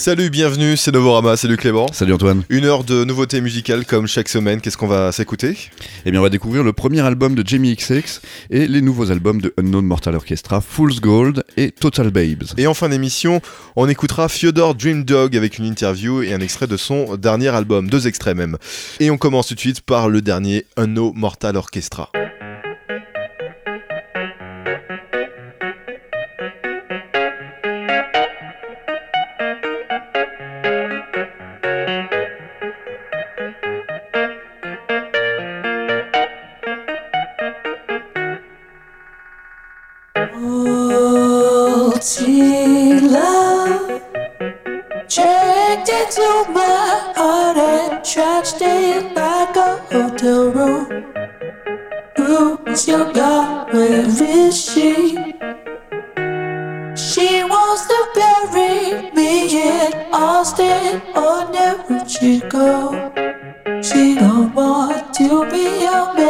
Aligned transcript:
Salut, 0.00 0.30
bienvenue, 0.30 0.78
c'est 0.78 0.92
Novorama, 0.92 1.36
salut 1.36 1.58
Clément. 1.58 1.86
Salut 1.92 2.14
Antoine. 2.14 2.42
Une 2.48 2.64
heure 2.64 2.84
de 2.84 3.04
nouveautés 3.04 3.42
musicales 3.42 3.84
comme 3.84 4.06
chaque 4.06 4.30
semaine, 4.30 4.62
qu'est-ce 4.62 4.78
qu'on 4.78 4.86
va 4.86 5.12
s'écouter? 5.12 5.58
Eh 6.06 6.10
bien 6.10 6.20
on 6.20 6.22
va 6.22 6.30
découvrir 6.30 6.64
le 6.64 6.72
premier 6.72 7.00
album 7.02 7.34
de 7.34 7.46
Jamie 7.46 7.76
XX 7.76 8.22
et 8.48 8.66
les 8.66 8.80
nouveaux 8.80 9.10
albums 9.10 9.42
de 9.42 9.52
Unknown 9.58 9.84
Mortal 9.84 10.14
Orchestra, 10.14 10.62
Fool's 10.62 11.02
Gold 11.02 11.44
et 11.58 11.70
Total 11.70 12.10
Babes. 12.10 12.44
Et 12.56 12.66
en 12.66 12.72
fin 12.72 12.88
d'émission, 12.88 13.42
on 13.76 13.90
écoutera 13.90 14.30
Fyodor 14.30 14.74
Dream 14.74 15.04
Dog 15.04 15.36
avec 15.36 15.58
une 15.58 15.66
interview 15.66 16.22
et 16.22 16.32
un 16.32 16.40
extrait 16.40 16.66
de 16.66 16.78
son 16.78 17.18
dernier 17.18 17.48
album, 17.48 17.90
deux 17.90 18.06
extraits 18.06 18.34
même. 18.34 18.56
Et 19.00 19.10
on 19.10 19.18
commence 19.18 19.48
tout 19.48 19.54
de 19.54 19.60
suite 19.60 19.82
par 19.82 20.08
le 20.08 20.22
dernier 20.22 20.64
Unknown 20.78 21.12
Mortal 21.14 21.58
Orchestra. 21.58 22.10
Your 52.86 53.12
God? 53.12 53.72
Where 53.72 54.06
is 54.06 54.64
she? 54.64 55.14
She 56.96 57.44
wants 57.44 57.86
to 57.86 57.98
bury 58.14 59.10
me 59.12 59.32
in 59.62 59.92
Austin 60.12 61.02
or 61.14 61.50
never 61.52 62.08
she 62.08 62.40
go. 62.48 63.12
She 63.82 64.14
don't 64.14 64.54
want 64.54 65.12
to 65.14 65.44
be 65.50 65.84
a 65.84 66.14
man. 66.14 66.29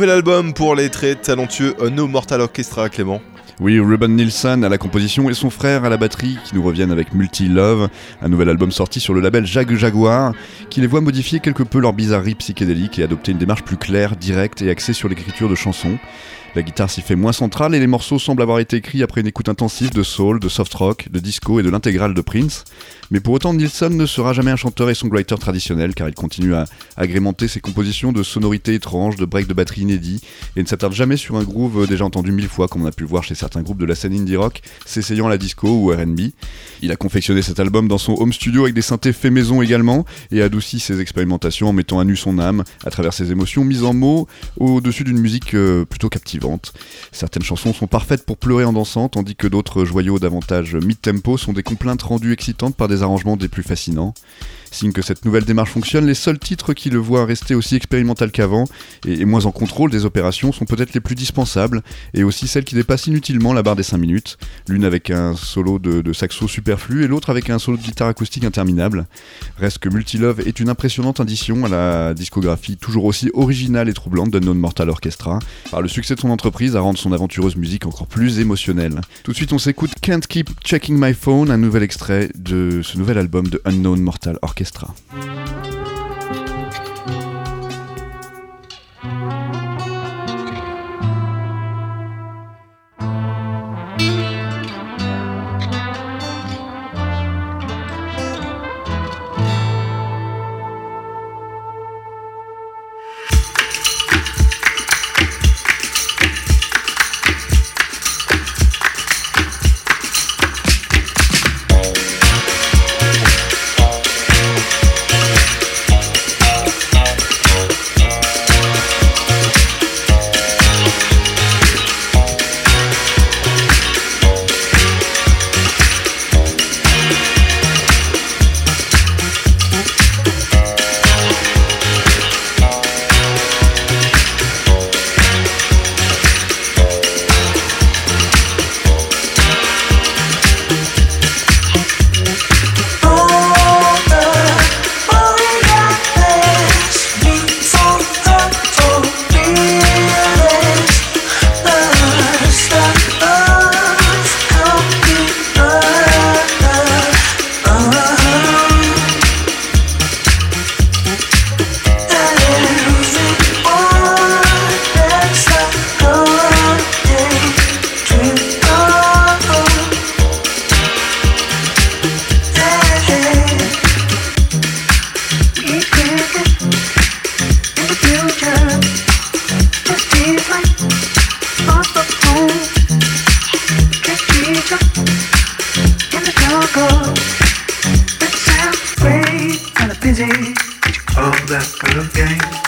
Nouvel 0.00 0.16
album 0.16 0.54
pour 0.54 0.74
les 0.74 0.88
très 0.88 1.14
talentueux 1.14 1.76
No 1.92 2.06
Mortal 2.06 2.40
Orchestra, 2.40 2.88
Clément. 2.88 3.20
Oui, 3.60 3.78
Ruben 3.78 4.16
Nielsen 4.16 4.64
à 4.64 4.70
la 4.70 4.78
composition 4.78 5.28
et 5.28 5.34
son 5.34 5.50
frère 5.50 5.84
à 5.84 5.90
la 5.90 5.98
batterie 5.98 6.38
qui 6.42 6.54
nous 6.54 6.62
reviennent 6.62 6.90
avec 6.90 7.12
Multi 7.12 7.48
Love, 7.48 7.90
un 8.22 8.28
nouvel 8.30 8.48
album 8.48 8.72
sorti 8.72 8.98
sur 8.98 9.12
le 9.12 9.20
label 9.20 9.44
Jag 9.44 9.76
Jaguar 9.76 10.32
qui 10.70 10.80
les 10.80 10.86
voit 10.86 11.02
modifier 11.02 11.40
quelque 11.40 11.64
peu 11.64 11.80
leur 11.80 11.92
bizarrerie 11.92 12.34
psychédélique 12.34 12.98
et 12.98 13.02
adopter 13.02 13.32
une 13.32 13.38
démarche 13.38 13.62
plus 13.62 13.76
claire, 13.76 14.16
directe 14.16 14.62
et 14.62 14.70
axée 14.70 14.94
sur 14.94 15.06
l'écriture 15.10 15.50
de 15.50 15.54
chansons. 15.54 15.98
La 16.56 16.62
guitare 16.62 16.90
s'y 16.90 17.00
fait 17.00 17.14
moins 17.14 17.32
centrale 17.32 17.76
et 17.76 17.78
les 17.78 17.86
morceaux 17.86 18.18
semblent 18.18 18.42
avoir 18.42 18.58
été 18.58 18.76
écrits 18.76 19.04
après 19.04 19.20
une 19.20 19.28
écoute 19.28 19.48
intensive 19.48 19.92
de 19.92 20.02
soul, 20.02 20.40
de 20.40 20.48
soft 20.48 20.74
rock, 20.74 21.06
de 21.08 21.20
disco 21.20 21.60
et 21.60 21.62
de 21.62 21.70
l'intégrale 21.70 22.12
de 22.12 22.20
Prince. 22.20 22.64
Mais 23.12 23.20
pour 23.20 23.34
autant, 23.34 23.54
Nilsson 23.54 23.90
ne 23.90 24.04
sera 24.04 24.32
jamais 24.32 24.50
un 24.50 24.56
chanteur 24.56 24.90
et 24.90 24.94
songwriter 24.94 25.36
traditionnel 25.36 25.94
car 25.94 26.08
il 26.08 26.14
continue 26.14 26.54
à 26.54 26.64
agrémenter 26.96 27.46
ses 27.46 27.60
compositions 27.60 28.10
de 28.10 28.24
sonorités 28.24 28.74
étranges, 28.74 29.14
de 29.14 29.24
breaks 29.26 29.46
de 29.46 29.54
batterie 29.54 29.82
inédits 29.82 30.22
et 30.56 30.62
ne 30.62 30.66
s'attarde 30.66 30.92
jamais 30.92 31.16
sur 31.16 31.36
un 31.36 31.44
groove 31.44 31.86
déjà 31.86 32.04
entendu 32.04 32.32
mille 32.32 32.48
fois 32.48 32.66
comme 32.66 32.82
on 32.82 32.86
a 32.86 32.92
pu 32.92 33.04
le 33.04 33.08
voir 33.08 33.22
chez 33.22 33.36
certains 33.36 33.62
groupes 33.62 33.78
de 33.78 33.86
la 33.86 33.94
scène 33.94 34.14
indie 34.14 34.36
rock, 34.36 34.60
s'essayant 34.84 35.28
à 35.28 35.30
la 35.30 35.38
disco 35.38 35.68
ou 35.68 35.92
RB. 35.92 36.32
Il 36.82 36.90
a 36.90 36.96
confectionné 36.96 37.42
cet 37.42 37.60
album 37.60 37.86
dans 37.86 37.98
son 37.98 38.14
home 38.18 38.32
studio 38.32 38.64
avec 38.64 38.74
des 38.74 38.82
synthés 38.82 39.12
faits 39.12 39.32
maison 39.32 39.62
également 39.62 40.04
et 40.32 40.42
adouci 40.42 40.80
ses 40.80 41.00
expérimentations 41.00 41.68
en 41.68 41.72
mettant 41.72 42.00
à 42.00 42.04
nu 42.04 42.16
son 42.16 42.40
âme 42.40 42.64
à 42.84 42.90
travers 42.90 43.12
ses 43.12 43.30
émotions 43.30 43.64
mises 43.64 43.84
en 43.84 43.94
mots 43.94 44.26
au-dessus 44.56 45.04
d'une 45.04 45.18
musique 45.18 45.54
euh, 45.54 45.84
plutôt 45.84 46.08
captivante. 46.08 46.39
Certaines 47.12 47.42
chansons 47.42 47.72
sont 47.72 47.86
parfaites 47.86 48.24
pour 48.24 48.36
pleurer 48.36 48.64
en 48.64 48.72
dansant, 48.72 49.08
tandis 49.08 49.36
que 49.36 49.46
d'autres 49.46 49.84
joyaux 49.84 50.18
davantage 50.18 50.74
mid-tempo 50.74 51.36
sont 51.36 51.52
des 51.52 51.62
complaintes 51.62 52.02
rendues 52.02 52.32
excitantes 52.32 52.76
par 52.76 52.88
des 52.88 53.02
arrangements 53.02 53.36
des 53.36 53.48
plus 53.48 53.62
fascinants. 53.62 54.14
Signe 54.70 54.92
que 54.92 55.02
cette 55.02 55.24
nouvelle 55.24 55.44
démarche 55.44 55.70
fonctionne, 55.70 56.06
les 56.06 56.14
seuls 56.14 56.38
titres 56.38 56.74
qui 56.74 56.90
le 56.90 56.98
voient 56.98 57.24
rester 57.24 57.54
aussi 57.56 57.74
expérimental 57.74 58.30
qu'avant 58.30 58.64
et, 59.04 59.24
moins 59.24 59.46
en 59.46 59.50
contrôle 59.50 59.90
des 59.90 60.04
opérations 60.04 60.52
sont 60.52 60.64
peut-être 60.64 60.94
les 60.94 61.00
plus 61.00 61.16
dispensables 61.16 61.82
et 62.14 62.22
aussi 62.22 62.46
celles 62.46 62.64
qui 62.64 62.76
dépassent 62.76 63.08
inutilement 63.08 63.52
la 63.52 63.62
barre 63.62 63.74
des 63.74 63.82
5 63.82 63.98
minutes, 63.98 64.38
l'une 64.68 64.84
avec 64.84 65.10
un 65.10 65.34
solo 65.34 65.78
de, 65.78 66.12
saxo 66.12 66.46
superflu 66.46 67.04
et 67.04 67.08
l'autre 67.08 67.30
avec 67.30 67.50
un 67.50 67.58
solo 67.58 67.78
de 67.78 67.82
guitare 67.82 68.08
acoustique 68.08 68.44
interminable. 68.44 69.06
Reste 69.58 69.78
que 69.78 69.88
Multilove 69.88 70.40
est 70.46 70.60
une 70.60 70.68
impressionnante 70.68 71.18
addition 71.18 71.64
à 71.64 71.68
la 71.68 72.14
discographie 72.14 72.76
toujours 72.76 73.06
aussi 73.06 73.30
originale 73.34 73.88
et 73.88 73.92
troublante 73.92 74.30
d'Unknown 74.30 74.58
Mortal 74.58 74.88
Orchestra, 74.88 75.40
par 75.70 75.82
le 75.82 75.88
succès 75.88 76.14
de 76.14 76.20
son 76.20 76.30
entreprise 76.30 76.76
à 76.76 76.80
rendre 76.80 76.98
son 76.98 77.12
aventureuse 77.12 77.56
musique 77.56 77.86
encore 77.86 78.06
plus 78.06 78.38
émotionnelle. 78.38 79.00
Tout 79.24 79.32
de 79.32 79.36
suite 79.36 79.52
on 79.52 79.58
s'écoute 79.58 79.90
Can't 80.00 80.20
Keep 80.20 80.50
Checking 80.64 80.96
My 80.96 81.12
Phone, 81.12 81.50
un 81.50 81.58
nouvel 81.58 81.82
extrait 81.82 82.28
de 82.36 82.82
ce 82.82 82.96
nouvel 82.98 83.18
album 83.18 83.48
de 83.48 83.60
Unknown 83.64 84.00
Mortal 84.00 84.38
Orchestra. 84.42 84.59
Orchestra. 84.60 84.94
melody 190.20 190.50
of 191.16 191.48
that 191.48 191.66
good 191.80 192.12
game. 192.12 192.59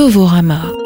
Novorama. 0.00 0.79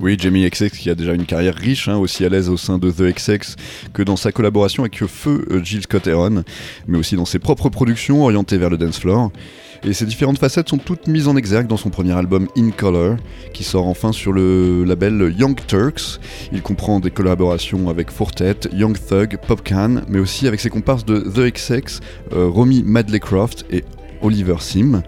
Oui, 0.00 0.16
Jamie 0.18 0.48
XX 0.48 0.70
qui 0.70 0.90
a 0.90 0.94
déjà 0.94 1.14
une 1.14 1.26
carrière 1.26 1.54
riche, 1.54 1.88
hein, 1.88 1.96
aussi 1.96 2.24
à 2.24 2.28
l'aise 2.28 2.48
au 2.48 2.56
sein 2.56 2.78
de 2.78 2.90
The 2.90 3.14
XX 3.14 3.56
que 3.92 4.02
dans 4.02 4.16
sa 4.16 4.32
collaboration 4.32 4.82
avec 4.82 5.04
Feu 5.06 5.46
euh, 5.50 5.62
Jill 5.62 5.82
Scott 5.82 6.06
Heron, 6.06 6.44
mais 6.86 6.98
aussi 6.98 7.16
dans 7.16 7.24
ses 7.24 7.38
propres 7.38 7.68
productions 7.68 8.22
orientées 8.22 8.58
vers 8.58 8.70
le 8.70 8.78
dance 8.78 8.98
floor. 8.98 9.30
Et 9.82 9.94
ces 9.94 10.04
différentes 10.04 10.38
facettes 10.38 10.68
sont 10.68 10.76
toutes 10.76 11.06
mises 11.06 11.26
en 11.26 11.36
exergue 11.36 11.66
dans 11.66 11.78
son 11.78 11.88
premier 11.88 12.12
album 12.12 12.48
In 12.56 12.70
Color, 12.70 13.16
qui 13.54 13.64
sort 13.64 13.86
enfin 13.86 14.12
sur 14.12 14.32
le 14.32 14.84
label 14.84 15.34
Young 15.38 15.58
Turks. 15.66 16.20
Il 16.52 16.60
comprend 16.60 17.00
des 17.00 17.10
collaborations 17.10 17.88
avec 17.88 18.10
Fortet, 18.10 18.56
Young 18.74 18.96
Thug, 18.98 19.38
Popcan, 19.46 20.02
mais 20.06 20.18
aussi 20.18 20.46
avec 20.46 20.60
ses 20.60 20.68
comparses 20.68 21.06
de 21.06 21.20
The 21.20 21.54
XX, 21.54 22.00
euh, 22.34 22.46
Romy 22.48 22.82
Madleycroft 22.84 23.64
et 23.70 23.84
Oliver 24.20 24.56
Sim. 24.60 25.02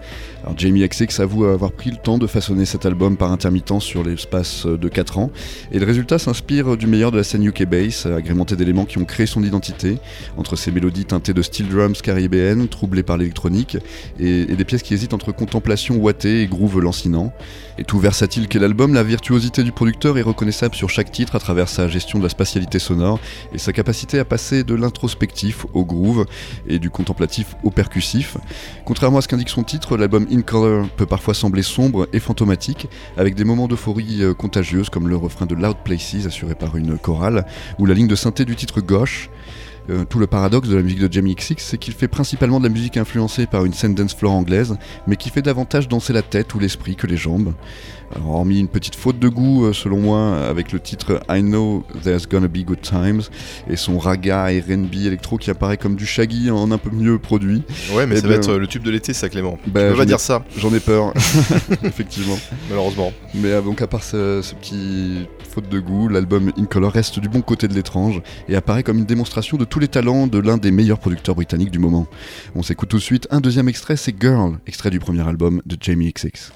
Jamie 0.57 0.87
XX 0.87 1.19
avoue 1.19 1.45
avoir 1.45 1.71
pris 1.71 1.89
le 1.89 1.97
temps 1.97 2.17
de 2.17 2.27
façonner 2.27 2.65
cet 2.65 2.85
album 2.85 3.17
par 3.17 3.31
intermittence 3.31 3.83
sur 3.83 4.03
l'espace 4.03 4.65
de 4.65 4.89
4 4.89 5.17
ans, 5.17 5.31
et 5.71 5.79
le 5.79 5.85
résultat 5.85 6.19
s'inspire 6.19 6.77
du 6.77 6.87
meilleur 6.87 7.11
de 7.11 7.17
la 7.17 7.23
scène 7.23 7.45
UK 7.45 7.63
Bass, 7.65 8.05
agrémenté 8.05 8.55
d'éléments 8.55 8.85
qui 8.85 8.97
ont 8.97 9.05
créé 9.05 9.25
son 9.25 9.43
identité, 9.43 9.97
entre 10.37 10.55
ses 10.55 10.71
mélodies 10.71 11.05
teintées 11.05 11.33
de 11.33 11.41
steel 11.41 11.69
drums 11.69 12.01
caribéennes, 12.01 12.67
troublées 12.67 13.03
par 13.03 13.17
l'électronique, 13.17 13.77
et, 14.19 14.45
des 14.45 14.65
pièces 14.65 14.83
qui 14.83 14.93
hésitent 14.93 15.13
entre 15.13 15.31
contemplation 15.31 15.95
ouatée 15.95 16.41
et 16.41 16.47
groove 16.47 16.79
lancinant. 16.79 17.33
Et 17.77 17.83
tout 17.83 17.99
versatile 17.99 18.47
qu'est 18.47 18.59
l'album, 18.59 18.93
la 18.93 19.03
virtuosité 19.03 19.63
du 19.63 19.71
producteur 19.71 20.17
est 20.17 20.21
reconnaissable 20.21 20.75
sur 20.75 20.89
chaque 20.89 21.11
titre 21.11 21.35
à 21.35 21.39
travers 21.39 21.69
sa 21.69 21.87
gestion 21.87 22.19
de 22.19 22.23
la 22.23 22.29
spatialité 22.29 22.77
sonore 22.77 23.19
et 23.53 23.57
sa 23.57 23.73
capacité 23.73 24.19
à 24.19 24.25
passer 24.25 24.63
de 24.63 24.75
l'introspectif 24.75 25.65
au 25.73 25.83
groove 25.83 26.25
et 26.67 26.77
du 26.77 26.89
contemplatif 26.89 27.55
au 27.63 27.71
percussif. 27.71 28.37
Contrairement 28.85 29.17
à 29.17 29.21
ce 29.21 29.27
qu'indique 29.27 29.49
son 29.49 29.63
titre, 29.63 29.97
l'album 29.97 30.27
In 30.33 30.41
Color 30.41 30.89
peut 30.97 31.05
parfois 31.05 31.35
sembler 31.35 31.61
sombre 31.61 32.07
et 32.11 32.19
fantomatique, 32.19 32.87
avec 33.17 33.35
des 33.35 33.43
moments 33.43 33.67
d'euphorie 33.67 34.23
euh, 34.23 34.33
contagieuse 34.33 34.89
comme 34.89 35.07
le 35.07 35.15
refrain 35.15 35.45
de 35.45 35.53
Loud 35.53 35.77
Places 35.83 36.25
assuré 36.25 36.55
par 36.55 36.75
une 36.75 36.97
chorale, 36.97 37.45
ou 37.77 37.85
la 37.85 37.93
ligne 37.93 38.07
de 38.07 38.15
synthé 38.15 38.43
du 38.43 38.55
titre 38.55 38.81
Gauche. 38.81 39.29
Euh, 39.89 40.05
tout 40.05 40.19
le 40.19 40.27
paradoxe 40.27 40.69
de 40.69 40.75
la 40.77 40.81
musique 40.81 40.99
de 40.99 41.11
Jamie 41.11 41.35
XX, 41.35 41.55
c'est 41.57 41.77
qu'il 41.77 41.93
fait 41.93 42.07
principalement 42.07 42.59
de 42.59 42.65
la 42.65 42.73
musique 42.73 42.95
influencée 42.95 43.47
par 43.47 43.65
une 43.65 43.73
scène 43.73 43.95
dance 43.95 44.13
floor 44.13 44.33
anglaise, 44.33 44.77
mais 45.07 45.17
qui 45.17 45.29
fait 45.29 45.41
davantage 45.41 45.87
danser 45.87 46.13
la 46.13 46.21
tête 46.21 46.53
ou 46.55 46.59
l'esprit 46.59 46.95
que 46.95 47.05
les 47.05 47.17
jambes. 47.17 47.53
Alors, 48.15 48.35
hormis 48.35 48.59
une 48.59 48.67
petite 48.67 48.95
faute 48.95 49.17
de 49.17 49.27
goût, 49.27 49.65
euh, 49.65 49.73
selon 49.73 49.97
moi, 49.97 50.37
avec 50.47 50.71
le 50.71 50.79
titre 50.79 51.19
I 51.29 51.41
Know 51.41 51.83
There's 52.03 52.27
Gonna 52.27 52.47
Be 52.47 52.59
Good 52.59 52.81
Times 52.81 53.21
et 53.67 53.75
son 53.75 53.97
raga 53.97 54.51
et 54.51 54.59
RB 54.59 54.93
électro 55.05 55.37
qui 55.37 55.49
apparaît 55.49 55.77
comme 55.77 55.95
du 55.95 56.05
shaggy 56.05 56.51
en 56.51 56.71
un 56.71 56.77
peu 56.77 56.91
mieux 56.91 57.17
produit. 57.17 57.63
Ouais, 57.93 58.05
mais 58.05 58.15
eh 58.17 58.21
ça 58.21 58.27
va 58.27 58.35
être 58.35 58.53
le 58.53 58.67
tube 58.67 58.83
de 58.83 58.91
l'été, 58.91 59.13
ça, 59.13 59.29
Clément. 59.29 59.57
Bah, 59.67 59.81
tu 59.81 59.91
peux 59.91 59.97
pas 59.97 60.05
dire 60.05 60.19
ça. 60.19 60.45
J'en 60.57 60.73
ai 60.73 60.79
peur, 60.79 61.13
effectivement. 61.83 62.37
Malheureusement. 62.69 63.11
Mais 63.33 63.51
euh, 63.51 63.61
donc, 63.61 63.81
à 63.81 63.87
part 63.87 64.03
ce, 64.03 64.41
ce 64.43 64.53
petit 64.53 65.27
faute 65.53 65.69
de 65.69 65.79
goût, 65.79 66.07
l'album 66.07 66.51
In 66.57 66.65
Color 66.65 66.91
reste 66.91 67.19
du 67.19 67.29
bon 67.29 67.41
côté 67.41 67.67
de 67.67 67.73
l'étrange 67.73 68.21
et 68.47 68.55
apparaît 68.55 68.83
comme 68.83 68.99
une 68.99 69.05
démonstration 69.05 69.57
de 69.57 69.65
tous 69.73 69.79
les 69.79 69.87
talents 69.87 70.27
de 70.27 70.37
l'un 70.37 70.57
des 70.57 70.69
meilleurs 70.69 70.99
producteurs 70.99 71.33
britanniques 71.33 71.71
du 71.71 71.79
moment. 71.79 72.05
On 72.53 72.61
s'écoute 72.61 72.89
tout 72.89 72.97
de 72.97 73.01
suite 73.01 73.27
un 73.31 73.41
deuxième 73.41 73.67
extrait, 73.67 73.95
c'est 73.95 74.13
Girl, 74.21 74.59
extrait 74.67 74.91
du 74.91 74.99
premier 74.99 75.27
album 75.27 75.63
de 75.65 75.75
Jamie 75.81 76.13
XX. 76.13 76.53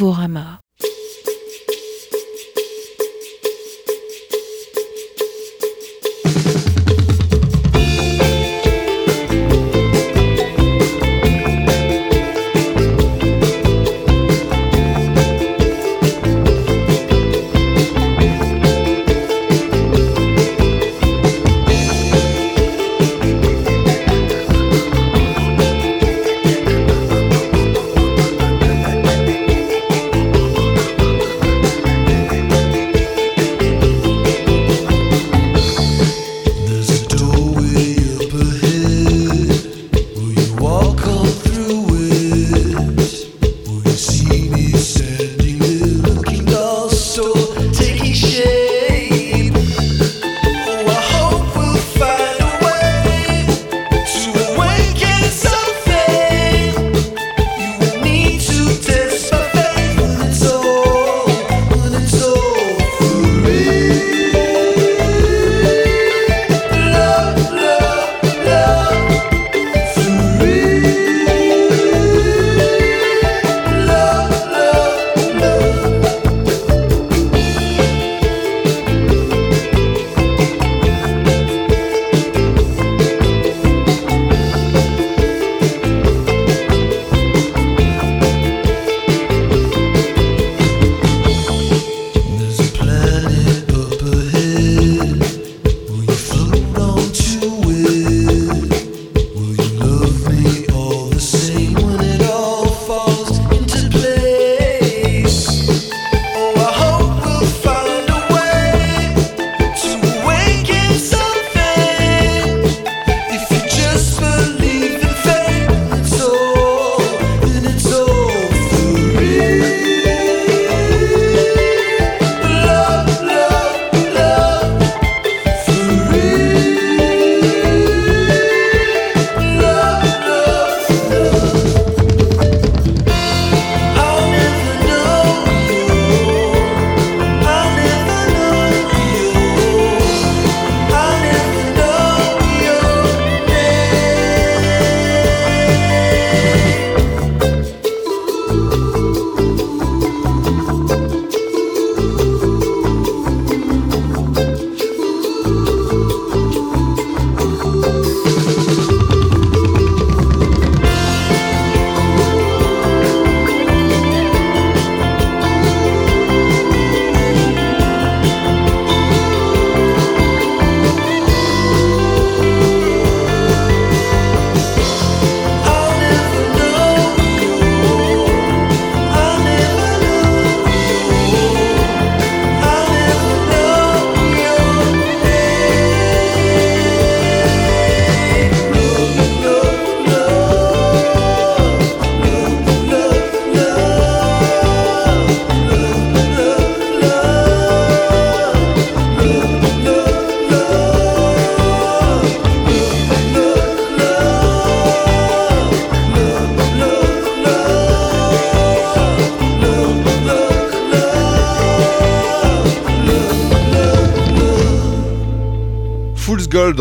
Novorama. 0.00 0.49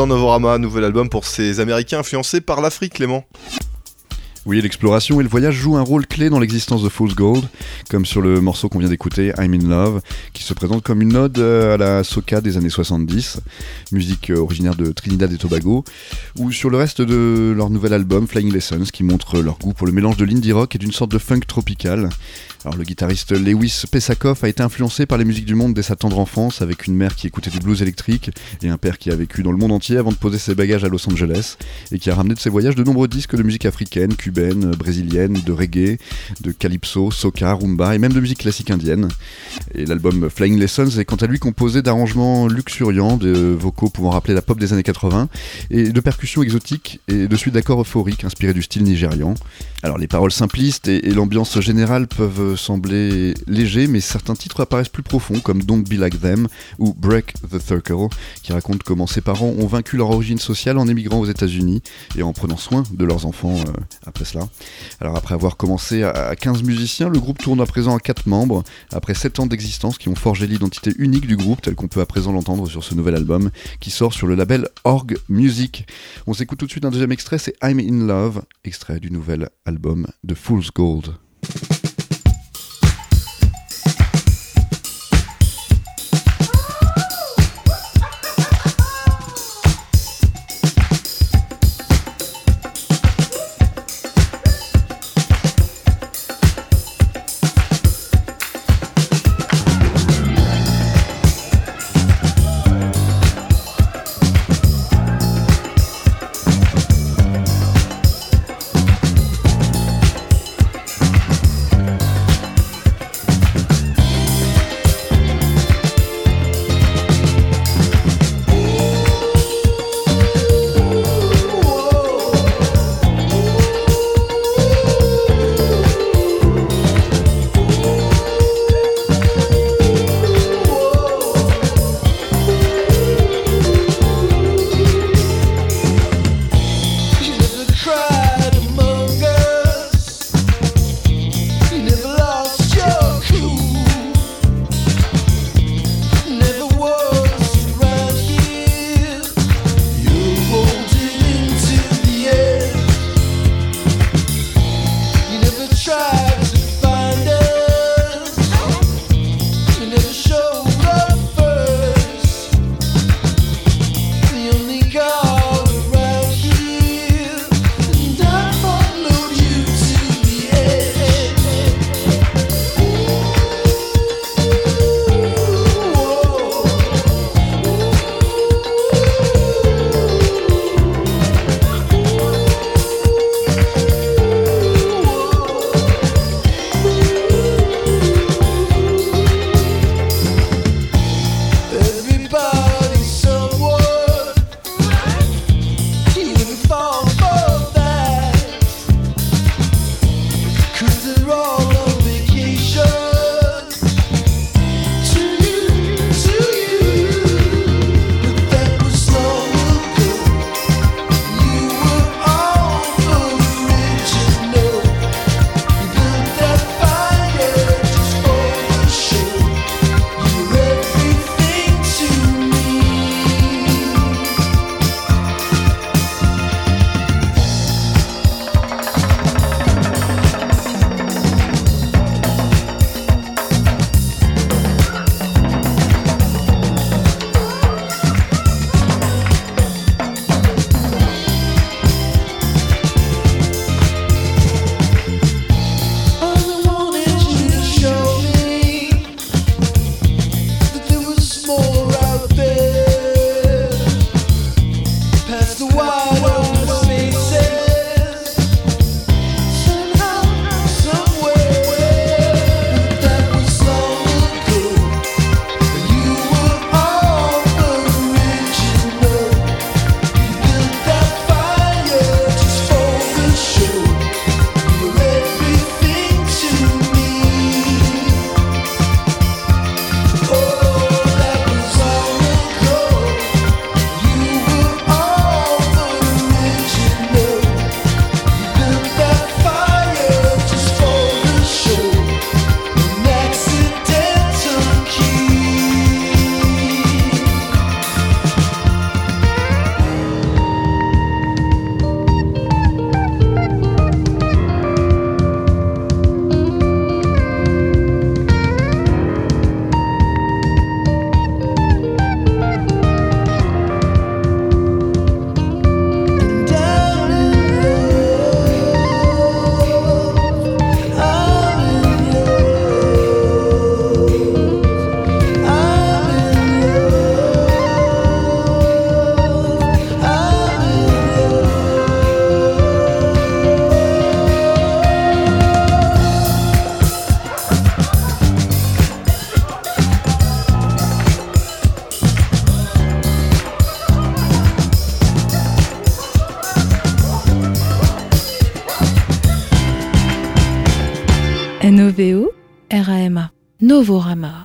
Novorama, 0.10 0.58
nouvel 0.58 0.84
album 0.86 1.08
pour 1.08 1.24
ces 1.24 1.60
Américains 1.60 2.00
influencés 2.00 2.42
par 2.42 2.62
l'Afrique, 2.62 2.96
Clément. 2.96 3.26
Oui, 4.46 4.60
l'exploration 4.62 5.20
et 5.20 5.24
le 5.24 5.30
voyage 5.30 5.54
jouent 5.54 5.78
un 5.78 5.84
rôle 5.84 6.08
clé 6.08 6.32
dans 6.32 6.40
l'existence 6.40 6.82
de 6.82 6.90
Fool's 6.90 7.14
Gold, 7.14 7.44
comme 7.90 8.06
sur 8.06 8.20
le 8.20 8.42
morceau 8.42 8.70
qu'on 8.70 8.80
vient 8.80 8.90
d'écouter, 8.90 9.32
I'm 9.38 9.54
in 9.54 9.68
Love, 9.68 10.02
qui 10.34 10.44
se 10.44 10.56
présente 10.56 10.82
comme 10.82 11.04
une 11.04 11.16
ode 11.16 11.38
euh, 11.38 11.76
à 11.76 11.78
la 11.78 12.04
soca 12.04 12.42
des 12.42 12.58
années 12.58 12.70
70, 12.70 13.42
musique 13.92 14.32
euh, 14.32 14.40
originaire 14.40 14.76
de 14.76 14.92
Trinidad 14.92 15.32
et 15.32 15.38
Tobago, 15.38 15.84
ou 16.40 16.54
sur 16.54 16.70
le 16.70 16.78
reste 16.78 17.02
de 17.02 17.54
leur 17.56 17.70
nouvel 17.70 17.94
album, 17.94 18.26
Flying 18.26 18.52
Lessons, 18.52 18.86
qui 18.94 19.04
montre 19.04 19.42
leur 19.42 19.60
goût 19.60 19.74
pour 19.74 19.86
le 19.86 19.94
mélange 19.94 20.16
de 20.16 20.24
l'indie 20.24 20.54
rock 20.54 20.74
et 20.74 20.78
d'une 20.78 20.94
sorte 20.94 21.12
de 21.12 21.18
funk 21.18 21.42
tropical. 21.46 22.10
Alors 22.64 22.78
le 22.78 22.84
guitariste 22.84 23.32
Lewis 23.32 23.84
Pesakov 23.92 24.40
a 24.44 24.48
été 24.48 24.64
influencé 24.64 25.06
par 25.06 25.18
les 25.18 25.26
musiques 25.26 25.46
du 25.46 25.56
monde 25.56 25.74
dès 25.74 25.84
sa 25.84 25.96
tendre 25.98 26.18
enfance, 26.18 26.62
avec 26.62 26.88
une 26.88 26.96
mère 26.96 27.16
qui 27.16 27.28
écoutait 27.28 27.50
du 27.50 27.60
blues 27.60 27.82
électrique 27.82 28.32
et 28.62 28.70
un 28.70 28.78
père 28.78 28.98
qui 28.98 29.12
a 29.12 29.16
vécu 29.16 29.44
dans 29.44 29.52
le 29.52 29.58
monde 29.58 29.72
entier 29.74 29.98
avant 29.98 30.12
de 30.12 30.18
poser 30.18 30.38
ses 30.38 30.56
bagages 30.56 30.84
à 30.84 30.88
Los 30.88 31.10
Angeles 31.10 31.58
et 31.92 32.00
qui 32.00 32.10
a 32.10 32.16
ramené 32.16 32.36
de 32.36 32.40
ses 32.40 32.50
voyages 32.50 32.76
de 32.76 32.84
nombreux 32.84 33.10
disques 33.10 33.36
de 33.36 33.44
musique 33.44 33.66
africaine, 33.66 34.16
cubaine, 34.16 34.72
brésilienne, 34.72 35.34
de 35.46 35.52
reggae, 35.52 36.00
de 36.42 36.52
calypso, 36.52 37.12
soca, 37.12 37.54
rumba 37.54 37.96
et 37.96 37.98
même 37.98 38.14
de 38.14 38.20
musique 38.20 38.40
classique 38.40 38.72
indienne. 38.72 39.10
Et 39.76 39.86
l'album 39.86 40.30
Flying 40.30 40.58
Lessons 40.58 41.00
est 41.00 41.06
quant 41.06 41.18
à 41.18 41.28
lui 41.28 41.40
composé 41.40 41.82
d'arrangements 41.82 42.48
luxuriants, 42.48 43.18
de 43.18 43.56
vocaux 43.60 43.90
pouvant 43.90 44.12
rappeler 44.12 44.34
la 44.34 44.42
pop 44.42 44.58
des 44.58 44.72
années 44.74 44.84
80 44.84 45.28
et 45.72 45.90
de 45.90 46.00
percussions 46.00 46.29
exotiques 46.38 47.00
et 47.08 47.28
de 47.28 47.36
suites 47.36 47.54
d'accords 47.54 47.82
euphoriques 47.82 48.24
inspirés 48.24 48.54
du 48.54 48.62
style 48.62 48.84
nigérian. 48.84 49.34
Alors 49.82 49.98
les 49.98 50.08
paroles 50.08 50.32
simplistes 50.32 50.88
et 50.88 51.02
l'ambiance 51.12 51.60
générale 51.62 52.08
peuvent 52.08 52.56
sembler 52.58 53.34
léger, 53.48 53.88
mais 53.88 54.02
certains 54.02 54.36
titres 54.36 54.60
apparaissent 54.62 54.90
plus 54.90 55.04
profonds, 55.04 55.40
comme 55.40 55.64
Don't 55.64 55.84
Be 55.84 55.94
Like 55.94 56.20
Them 56.20 56.48
ou 56.80 56.94
Break 56.94 57.34
the 57.50 57.60
Circle, 57.60 58.08
qui 58.44 58.52
racontent 58.52 58.84
comment 58.86 59.08
ses 59.08 59.22
parents 59.22 59.54
ont 59.58 59.68
vaincu 59.68 59.96
leur 59.96 60.10
origine 60.10 60.38
sociale 60.40 60.78
en 60.78 60.88
émigrant 60.88 61.20
aux 61.20 61.26
États-Unis 61.26 61.82
et 62.18 62.24
en 62.24 62.34
prenant 62.34 62.58
soin 62.58 62.84
de 62.92 63.06
leurs 63.06 63.26
enfants 63.26 63.56
euh, 63.56 63.72
après 64.06 64.26
cela. 64.26 64.48
Alors 65.00 65.16
après 65.16 65.34
avoir 65.34 65.56
commencé 65.56 66.04
à 66.04 66.36
15 66.36 66.64
musiciens, 66.64 67.10
le 67.10 67.20
groupe 67.20 67.38
tourne 67.40 67.62
à 67.62 67.66
présent 67.66 67.96
à 67.96 68.00
4 68.00 68.28
membres, 68.28 68.64
après 68.92 69.14
7 69.14 69.40
ans 69.40 69.46
d'existence 69.46 69.98
qui 69.98 70.10
ont 70.10 70.16
forgé 70.16 70.46
l'identité 70.46 70.92
unique 70.98 71.26
du 71.26 71.38
groupe, 71.38 71.62
tel 71.62 71.76
qu'on 71.76 71.88
peut 71.88 72.02
à 72.02 72.06
présent 72.06 72.34
l'entendre 72.34 72.68
sur 72.68 72.84
ce 72.84 72.96
nouvel 72.96 73.16
album, 73.16 73.50
qui 73.80 73.92
sort 73.92 74.14
sur 74.14 74.28
le 74.28 74.36
label 74.36 74.68
Org 74.84 75.18
Music. 75.30 75.88
On 76.28 76.34
s'écoute 76.34 76.60
tout 76.60 76.66
de 76.66 76.72
suite 76.72 76.86
un 76.86 76.92
deuxième 76.92 77.12
extrait, 77.12 77.38
c'est 77.38 77.56
I'm 77.64 77.80
in 77.80 78.06
Love, 78.06 78.44
extrait 78.64 79.00
du 79.00 79.12
nouvel 79.12 79.50
album 79.66 80.08
de 80.24 80.36
Fool's 80.36 80.72
Gold. 80.72 81.16
Novorama. 353.80 354.39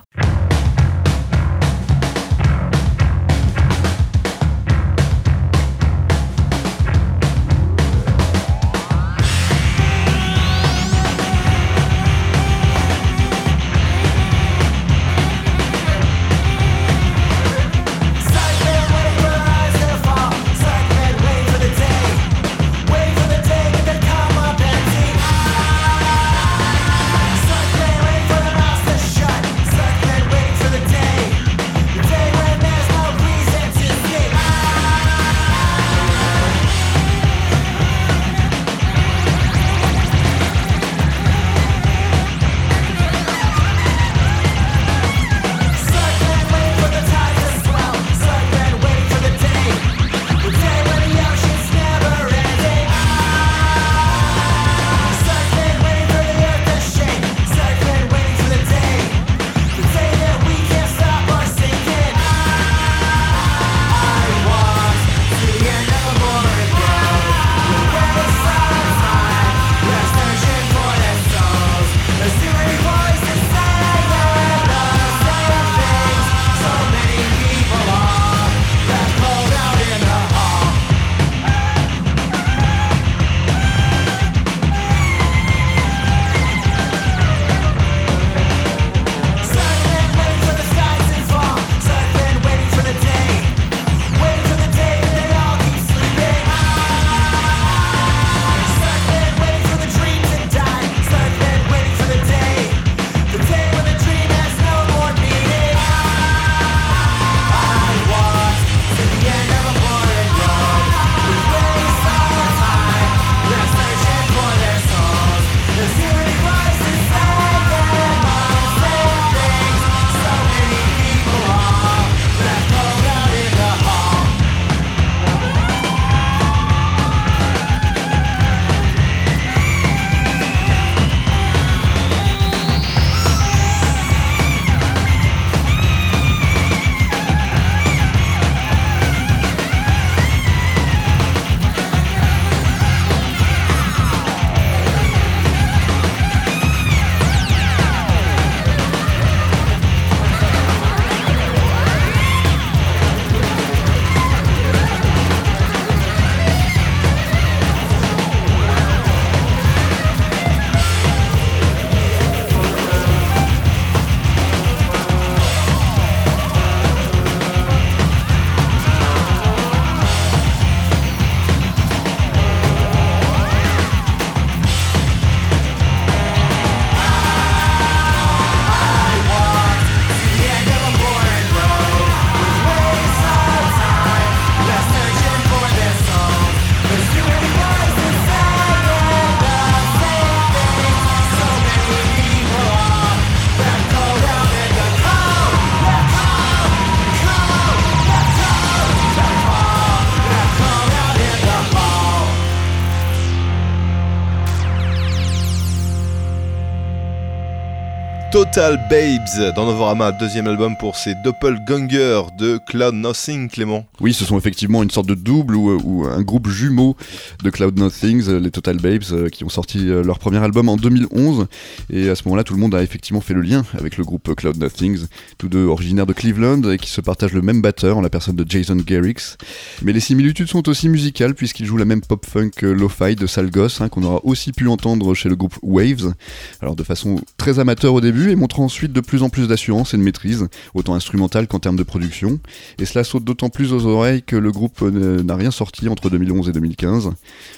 Total 208.55 208.79
Babes 208.89 209.53
dans 209.53 209.65
Novorama, 209.65 210.13
deuxième 210.13 210.47
album 210.47 210.77
pour 210.79 210.95
ces 210.95 211.13
Doppelganger 211.25 212.21
de 212.39 212.57
Cloud 212.65 212.95
Nothing, 212.95 213.49
Clément. 213.49 213.85
Oui, 213.99 214.13
ce 214.13 214.23
sont 214.23 214.37
effectivement 214.37 214.81
une 214.81 214.91
sorte 214.91 215.07
de 215.07 215.13
double 215.13 215.57
ou, 215.57 216.05
un 216.09 216.21
groupe 216.21 216.47
jumeau 216.47 216.95
de 217.43 217.49
Cloud 217.49 217.77
Nothings, 217.77 218.29
les 218.29 218.51
Total 218.51 218.77
Babes, 218.77 219.03
euh, 219.11 219.27
qui 219.27 219.43
ont 219.43 219.49
sorti 219.49 219.89
euh, 219.89 220.03
leur 220.03 220.19
premier 220.19 220.37
album 220.37 220.69
en 220.69 220.77
2011. 220.77 221.47
Et 221.89 222.09
à 222.09 222.15
ce 222.15 222.23
moment-là, 222.25 222.45
tout 222.45 222.53
le 222.53 222.61
monde 222.61 222.73
a 222.75 222.81
effectivement 222.81 223.19
fait 223.19 223.33
le 223.33 223.41
lien 223.41 223.65
avec 223.77 223.97
le 223.97 224.05
groupe 224.05 224.33
Cloud 224.35 224.55
Nothings, 224.55 225.07
tous 225.37 225.49
deux 225.49 225.65
originaires 225.65 226.05
de 226.05 226.13
Cleveland 226.13 226.61
et 226.71 226.77
qui 226.77 226.89
se 226.89 227.01
partagent 227.01 227.33
le 227.33 227.41
même 227.41 227.61
batteur 227.61 227.97
en 227.97 228.01
la 228.01 228.09
personne 228.09 228.37
de 228.37 228.49
Jason 228.49 228.77
Garrix. 228.77 229.35
Mais 229.81 229.91
les 229.91 229.99
similitudes 229.99 230.47
sont 230.47 230.69
aussi 230.69 230.87
musicales 230.87 231.35
puisqu'ils 231.35 231.65
jouent 231.65 231.75
la 231.75 231.83
même 231.83 232.01
pop-funk 232.01 232.51
euh, 232.63 232.73
lo-fi 232.73 233.17
de 233.17 233.27
Sal 233.27 233.51
Goss, 233.51 233.81
hein, 233.81 233.89
qu'on 233.89 234.03
aura 234.03 234.23
aussi 234.23 234.53
pu 234.53 234.69
entendre 234.69 235.13
chez 235.13 235.27
le 235.27 235.35
groupe 235.35 235.55
Waves. 235.61 236.13
Alors 236.61 236.77
de 236.77 236.83
façon 236.83 237.19
très 237.35 237.59
amateur 237.59 237.93
au 237.93 237.99
début 237.99 238.31
et 238.31 238.44
montrant 238.45 238.65
ensuite 238.65 238.93
de 238.93 239.01
plus 239.01 239.23
en 239.23 239.29
plus 239.29 239.47
d'assurance 239.47 239.95
et 239.95 239.97
de 239.97 240.03
maîtrise, 240.03 240.47
autant 240.75 240.93
instrumentale 240.93 241.47
qu'en 241.47 241.57
termes 241.57 241.77
de 241.77 241.83
production. 241.83 242.39
Et 242.77 242.85
cela 242.85 243.03
saute 243.03 243.23
d'autant 243.23 243.49
plus 243.49 243.73
aux 243.73 243.87
oreilles 243.87 244.21
que 244.21 244.35
le 244.35 244.51
groupe 244.51 244.83
n'a 244.83 245.35
rien 245.35 245.49
sorti 245.49 245.89
entre 245.89 246.11
2011 246.11 246.49
et 246.49 246.51
2015. 246.51 247.09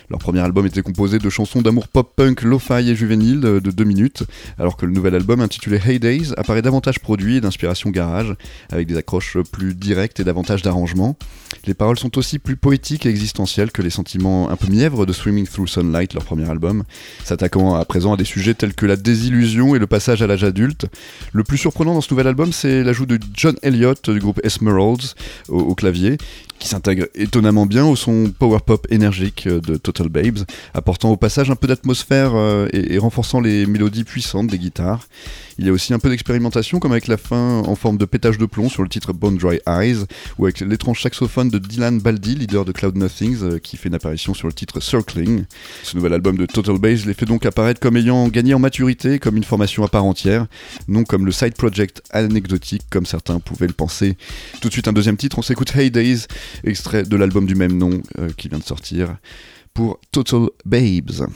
Leur 0.10 0.20
premier 0.20 0.40
album 0.40 0.66
était 0.66 0.82
composé 0.82 1.20
de 1.20 1.30
chansons 1.30 1.62
d'amour 1.62 1.90
pop-punk, 1.90 2.42
lo-fi 2.44 2.90
et 2.90 2.96
juvénile 2.96 3.42
de 3.42 3.60
2 3.60 3.84
minutes, 3.84 4.24
alors 4.58 4.78
que 4.78 4.86
le 4.86 4.94
nouvel 4.94 5.14
album 5.14 5.42
intitulé 5.42 5.78
Hey 5.86 6.00
Days 6.00 6.32
apparaît 6.38 6.62
davantage 6.62 7.00
produit 7.00 7.36
et 7.36 7.42
d'inspiration 7.42 7.90
garage, 7.90 8.34
avec 8.72 8.88
des 8.88 8.96
accroches 8.96 9.38
plus 9.52 9.76
directes 9.76 10.22
et 10.22 10.24
davantage 10.24 10.62
d'arrangements. 10.62 11.18
Les 11.66 11.74
paroles 11.74 12.00
sont 12.00 12.18
aussi 12.18 12.40
plus 12.40 12.56
poétiques 12.56 13.06
et 13.06 13.10
existentielles 13.10 13.74
que 13.74 13.82
les 13.82 13.90
sentiments 13.90 14.50
un 14.50 14.56
peu 14.56 14.68
mièvres 14.68 15.06
de 15.06 15.12
Swimming 15.12 15.48
Through 15.48 15.68
Sunlight, 15.68 16.14
leur 16.14 16.24
premier 16.24 16.50
album, 16.50 16.84
s'attaquant 17.26 17.76
à 17.76 17.84
présent 17.84 18.14
à 18.14 18.18
des 18.18 18.24
sujets 18.24 18.54
tels 18.54 18.74
que 18.74 18.86
la 18.86 18.96
désillusion 18.96 19.76
et 19.76 19.80
le 19.80 19.88
passage 19.88 20.22
à 20.22 20.28
l'âge 20.28 20.46
adulte. 20.46 20.77
Le 21.34 21.44
plus 21.44 21.58
surprenant 21.58 21.94
dans 21.94 22.02
ce 22.02 22.12
nouvel 22.12 22.28
album, 22.28 22.52
c'est 22.52 22.84
l'ajout 22.84 23.06
de 23.06 23.20
John 23.34 23.56
Elliott 23.62 24.10
du 24.10 24.20
groupe 24.20 24.40
Esmeralds 24.44 25.16
au, 25.50 25.76
clavier, 25.76 26.18
qui 26.60 26.68
s'intègre 26.68 27.06
étonnamment 27.16 27.66
bien 27.66 27.86
au 27.86 27.96
son 27.96 28.32
power 28.38 28.60
pop 28.66 28.88
énergique 28.90 29.48
de 29.48 29.76
Total 29.76 30.10
Babes, 30.10 30.40
apportant 30.74 31.12
au 31.12 31.18
passage 31.18 31.52
un 31.52 31.56
peu 31.56 31.68
d'atmosphère 31.68 32.32
euh, 32.36 32.68
et, 32.74 32.98
renforçant 32.98 33.40
les 33.40 33.66
mélodies 33.66 34.04
puissantes 34.04 34.48
des 34.48 34.58
guitares. 34.58 35.08
Il 35.60 35.66
y 35.66 35.70
a 35.70 35.72
aussi 35.72 35.94
un 35.94 36.00
peu 36.00 36.10
d'expérimentation, 36.10 36.80
comme 36.80 36.92
avec 36.92 37.08
la 37.08 37.18
fin 37.18 37.64
en 37.66 37.76
forme 37.76 37.98
de 37.98 38.06
pétage 38.06 38.38
de 38.38 38.46
plomb 38.46 38.70
sur 38.70 38.84
le 38.84 38.90
titre 38.90 39.14
Bone 39.14 39.38
Dry 39.38 39.60
Eyes, 39.68 40.06
ou 40.38 40.46
avec 40.46 40.60
l'étrange 40.60 41.02
saxophone 41.02 41.50
de 41.50 41.58
Dylan 41.58 42.00
Baldi, 42.00 42.36
leader 42.36 42.64
de 42.64 42.72
Cloud 42.72 42.96
Nothings, 42.96 43.44
euh, 43.44 43.60
qui 43.60 43.78
fait 43.78 43.90
une 43.90 43.96
apparition 43.96 44.34
sur 44.34 44.48
le 44.48 44.54
titre 44.54 44.80
Circling. 44.80 45.46
Ce 45.84 45.96
nouvel 45.96 46.14
album 46.14 46.38
de 46.38 46.46
Total 46.46 46.78
Babes 46.78 47.06
les 47.06 47.14
fait 47.14 47.26
donc 47.26 47.46
apparaître 47.46 47.80
comme 47.80 47.98
ayant 47.98 48.28
gagné 48.28 48.54
en 48.54 48.60
maturité, 48.60 49.20
comme 49.20 49.38
une 49.38 49.44
formation 49.44 49.84
à 49.84 49.88
part 49.88 50.06
entière, 50.06 50.46
non 50.88 51.04
comme 51.04 51.26
le 51.26 51.32
side 51.32 51.56
project 51.56 52.02
anecdotique 52.12 52.84
comme 52.90 53.06
certains 53.06 53.40
pouvaient 53.40 53.68
le 53.68 53.74
penser. 53.74 54.18
Tout 54.62 54.68
de 54.68 54.74
suite 54.74 54.88
un 54.88 54.94
deuxième 54.94 55.18
titre, 55.18 55.40
on 55.40 55.42
s'écoute 55.42 55.76
Hey 55.76 55.92
Days, 55.92 56.26
extrait 56.64 57.04
de 57.04 57.16
l'album 57.16 57.46
du 57.46 57.56
même 57.56 57.78
nom 57.78 58.02
euh, 58.20 58.30
qui 58.36 58.50
vient 58.50 58.60
de 58.60 58.64
sortir 58.64 59.18
pour 59.74 60.00
Total 60.12 60.48
Babes. 60.66 61.28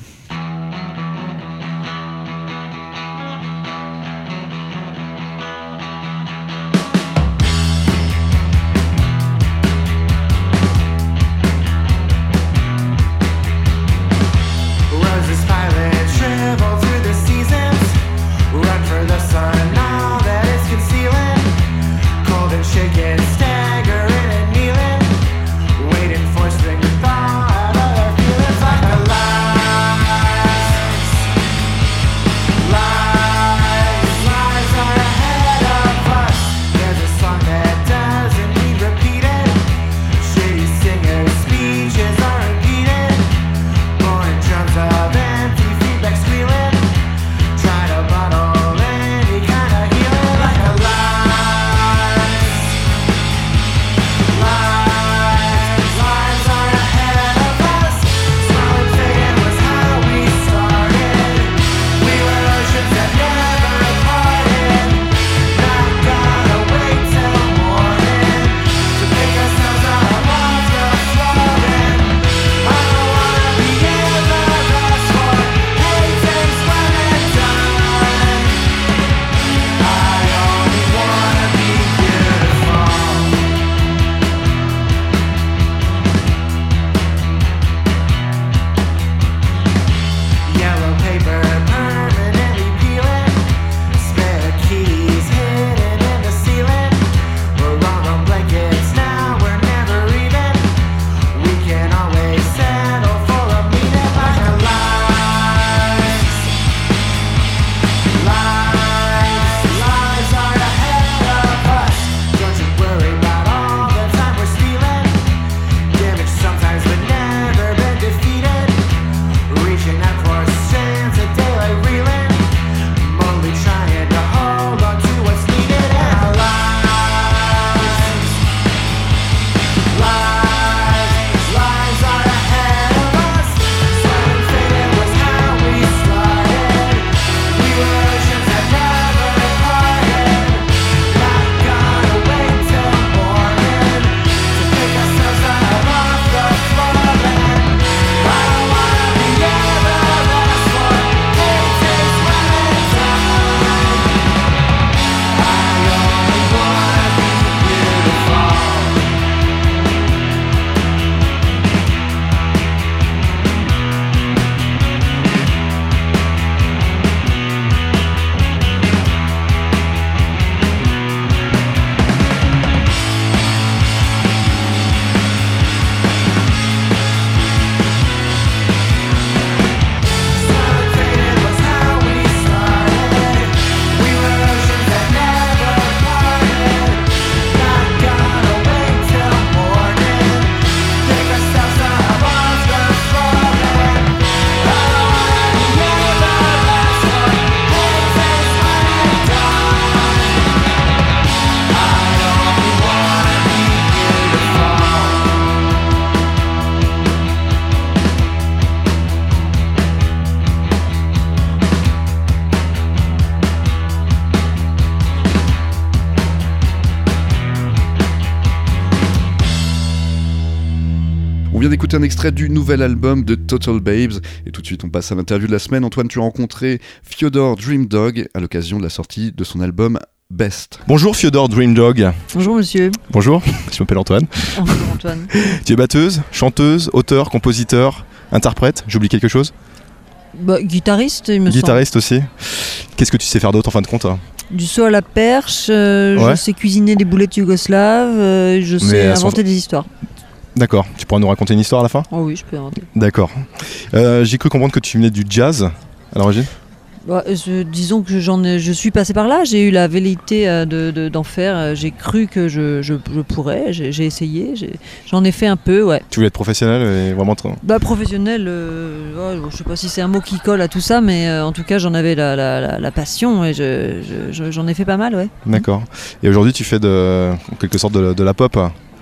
Un 221.93 222.03
extrait 222.03 222.31
du 222.31 222.49
nouvel 222.49 222.81
album 222.83 223.25
de 223.25 223.35
Total 223.35 223.79
Babes 223.81 224.13
et 224.45 224.51
tout 224.51 224.61
de 224.61 224.65
suite 224.65 224.85
on 224.85 224.89
passe 224.89 225.11
à 225.11 225.15
l'interview 225.15 225.47
de 225.47 225.51
la 225.51 225.59
semaine. 225.59 225.83
Antoine, 225.83 226.07
tu 226.07 226.19
as 226.19 226.21
rencontré 226.21 226.79
Fyodor 227.03 227.57
Dreamdog 227.57 228.29
à 228.33 228.39
l'occasion 228.39 228.77
de 228.77 228.83
la 228.83 228.89
sortie 228.89 229.33
de 229.33 229.43
son 229.43 229.59
album 229.59 229.99
Best. 230.29 230.79
Bonjour 230.87 231.17
Fyodor 231.17 231.49
Dreamdog. 231.49 232.11
Bonjour 232.33 232.55
monsieur. 232.55 232.91
Bonjour, 233.11 233.41
je 233.73 233.83
m'appelle 233.83 233.97
Antoine. 233.97 234.25
Bonjour 234.57 234.75
Antoine. 234.93 235.27
Tu 235.65 235.73
es 235.73 235.75
batteuse, 235.75 236.21
chanteuse, 236.31 236.89
auteur, 236.93 237.29
compositeur, 237.29 238.05
interprète, 238.31 238.85
j'oublie 238.87 239.09
quelque 239.09 239.27
chose? 239.27 239.53
Bah, 240.39 240.61
guitariste, 240.61 241.27
il 241.27 241.41
me 241.41 241.49
Guitariste 241.49 241.97
aussi. 241.97 242.21
Qu'est-ce 242.95 243.11
que 243.11 243.17
tu 243.17 243.27
sais 243.27 243.41
faire 243.41 243.51
d'autre 243.51 243.67
en 243.67 243.71
fin 243.71 243.81
de 243.81 243.87
compte 243.87 244.05
hein? 244.05 244.17
Du 244.49 244.65
saut 244.65 244.83
à 244.83 244.89
la 244.89 245.01
perche, 245.01 245.67
euh, 245.69 246.17
Ouais. 246.17 246.31
je 246.31 246.35
sais 246.35 246.53
cuisiner 246.53 246.95
des 246.95 247.05
boulettes 247.05 247.35
yougoslaves, 247.37 248.17
euh, 248.17 248.61
je 248.61 248.77
sais 248.77 249.07
inventer 249.07 249.43
des 249.43 249.53
histoires. 249.55 249.85
D'accord, 250.61 250.85
tu 250.95 251.07
pourras 251.07 251.19
nous 251.19 251.27
raconter 251.27 251.55
une 251.55 251.59
histoire 251.59 251.79
à 251.81 251.83
la 251.85 251.89
fin? 251.89 252.03
Oh 252.11 252.17
oui, 252.19 252.35
je 252.35 252.45
peux 252.45 252.55
inventer. 252.55 252.83
D'accord. 252.95 253.31
Euh, 253.95 254.23
J'ai 254.23 254.37
cru 254.37 254.47
comprendre 254.49 254.71
que 254.71 254.79
tu 254.79 254.97
venais 254.97 255.09
du 255.09 255.23
jazz 255.27 255.67
à 256.15 256.19
l'origine? 256.19 256.45
Bah, 257.07 257.23
je- 257.27 257.63
disons 257.63 258.03
que 258.03 258.19
j'en 258.19 258.43
ai- 258.43 258.59
je 258.59 258.71
suis 258.71 258.91
passé 258.91 259.11
par 259.15 259.27
là, 259.27 259.43
j'ai 259.43 259.67
eu 259.67 259.71
la 259.71 259.87
velléité 259.87 260.47
euh, 260.47 260.65
de- 260.65 260.91
de- 260.91 261.09
d'en 261.09 261.23
faire, 261.23 261.55
euh, 261.57 261.73
j'ai 261.73 261.89
cru 261.89 262.27
que 262.27 262.47
je, 262.47 262.83
je- 262.83 262.93
je 262.93 263.21
pourrais, 263.21 263.73
j'ai 263.73 264.05
essayé, 264.05 264.53
j'en 265.09 265.23
ai 265.23 265.31
fait 265.31 265.47
un 265.47 265.55
peu, 265.57 265.81
ouais. 265.81 266.03
Tu 266.11 266.17
voulais 266.19 266.27
être 266.27 266.33
professionnel 266.35 266.83
et 266.83 267.13
vraiment. 267.13 267.35
Bah 267.63 267.79
professionnel, 267.79 268.45
euh, 268.47 269.39
ouais, 269.41 269.49
je 269.49 269.57
sais 269.57 269.63
pas 269.63 269.75
si 269.75 269.89
c'est 269.89 270.01
un 270.01 270.07
mot 270.09 270.21
qui 270.21 270.37
colle 270.37 270.61
à 270.61 270.67
tout 270.67 270.79
ça, 270.79 271.01
mais 271.01 271.27
euh, 271.27 271.43
en 271.43 271.53
tout 271.53 271.63
cas 271.63 271.79
j'en 271.79 271.95
avais 271.95 272.13
la, 272.13 272.35
la- 272.35 272.61
la- 272.61 272.77
la 272.79 272.91
passion 272.91 273.43
et 273.43 273.55
je- 273.55 274.03
je- 274.03 274.31
je- 274.31 274.51
j'en 274.51 274.67
ai 274.67 274.75
fait 274.75 274.85
pas 274.85 274.97
mal, 274.97 275.15
ouais. 275.15 275.29
D'accord. 275.47 275.81
Et 276.21 276.29
aujourd'hui, 276.29 276.53
tu 276.53 276.63
fais 276.63 276.77
de, 276.77 277.31
en 277.51 277.55
quelque 277.55 277.79
sorte 277.79 277.93
de, 277.95 278.13
de 278.13 278.23
la 278.23 278.35
pop? 278.35 278.55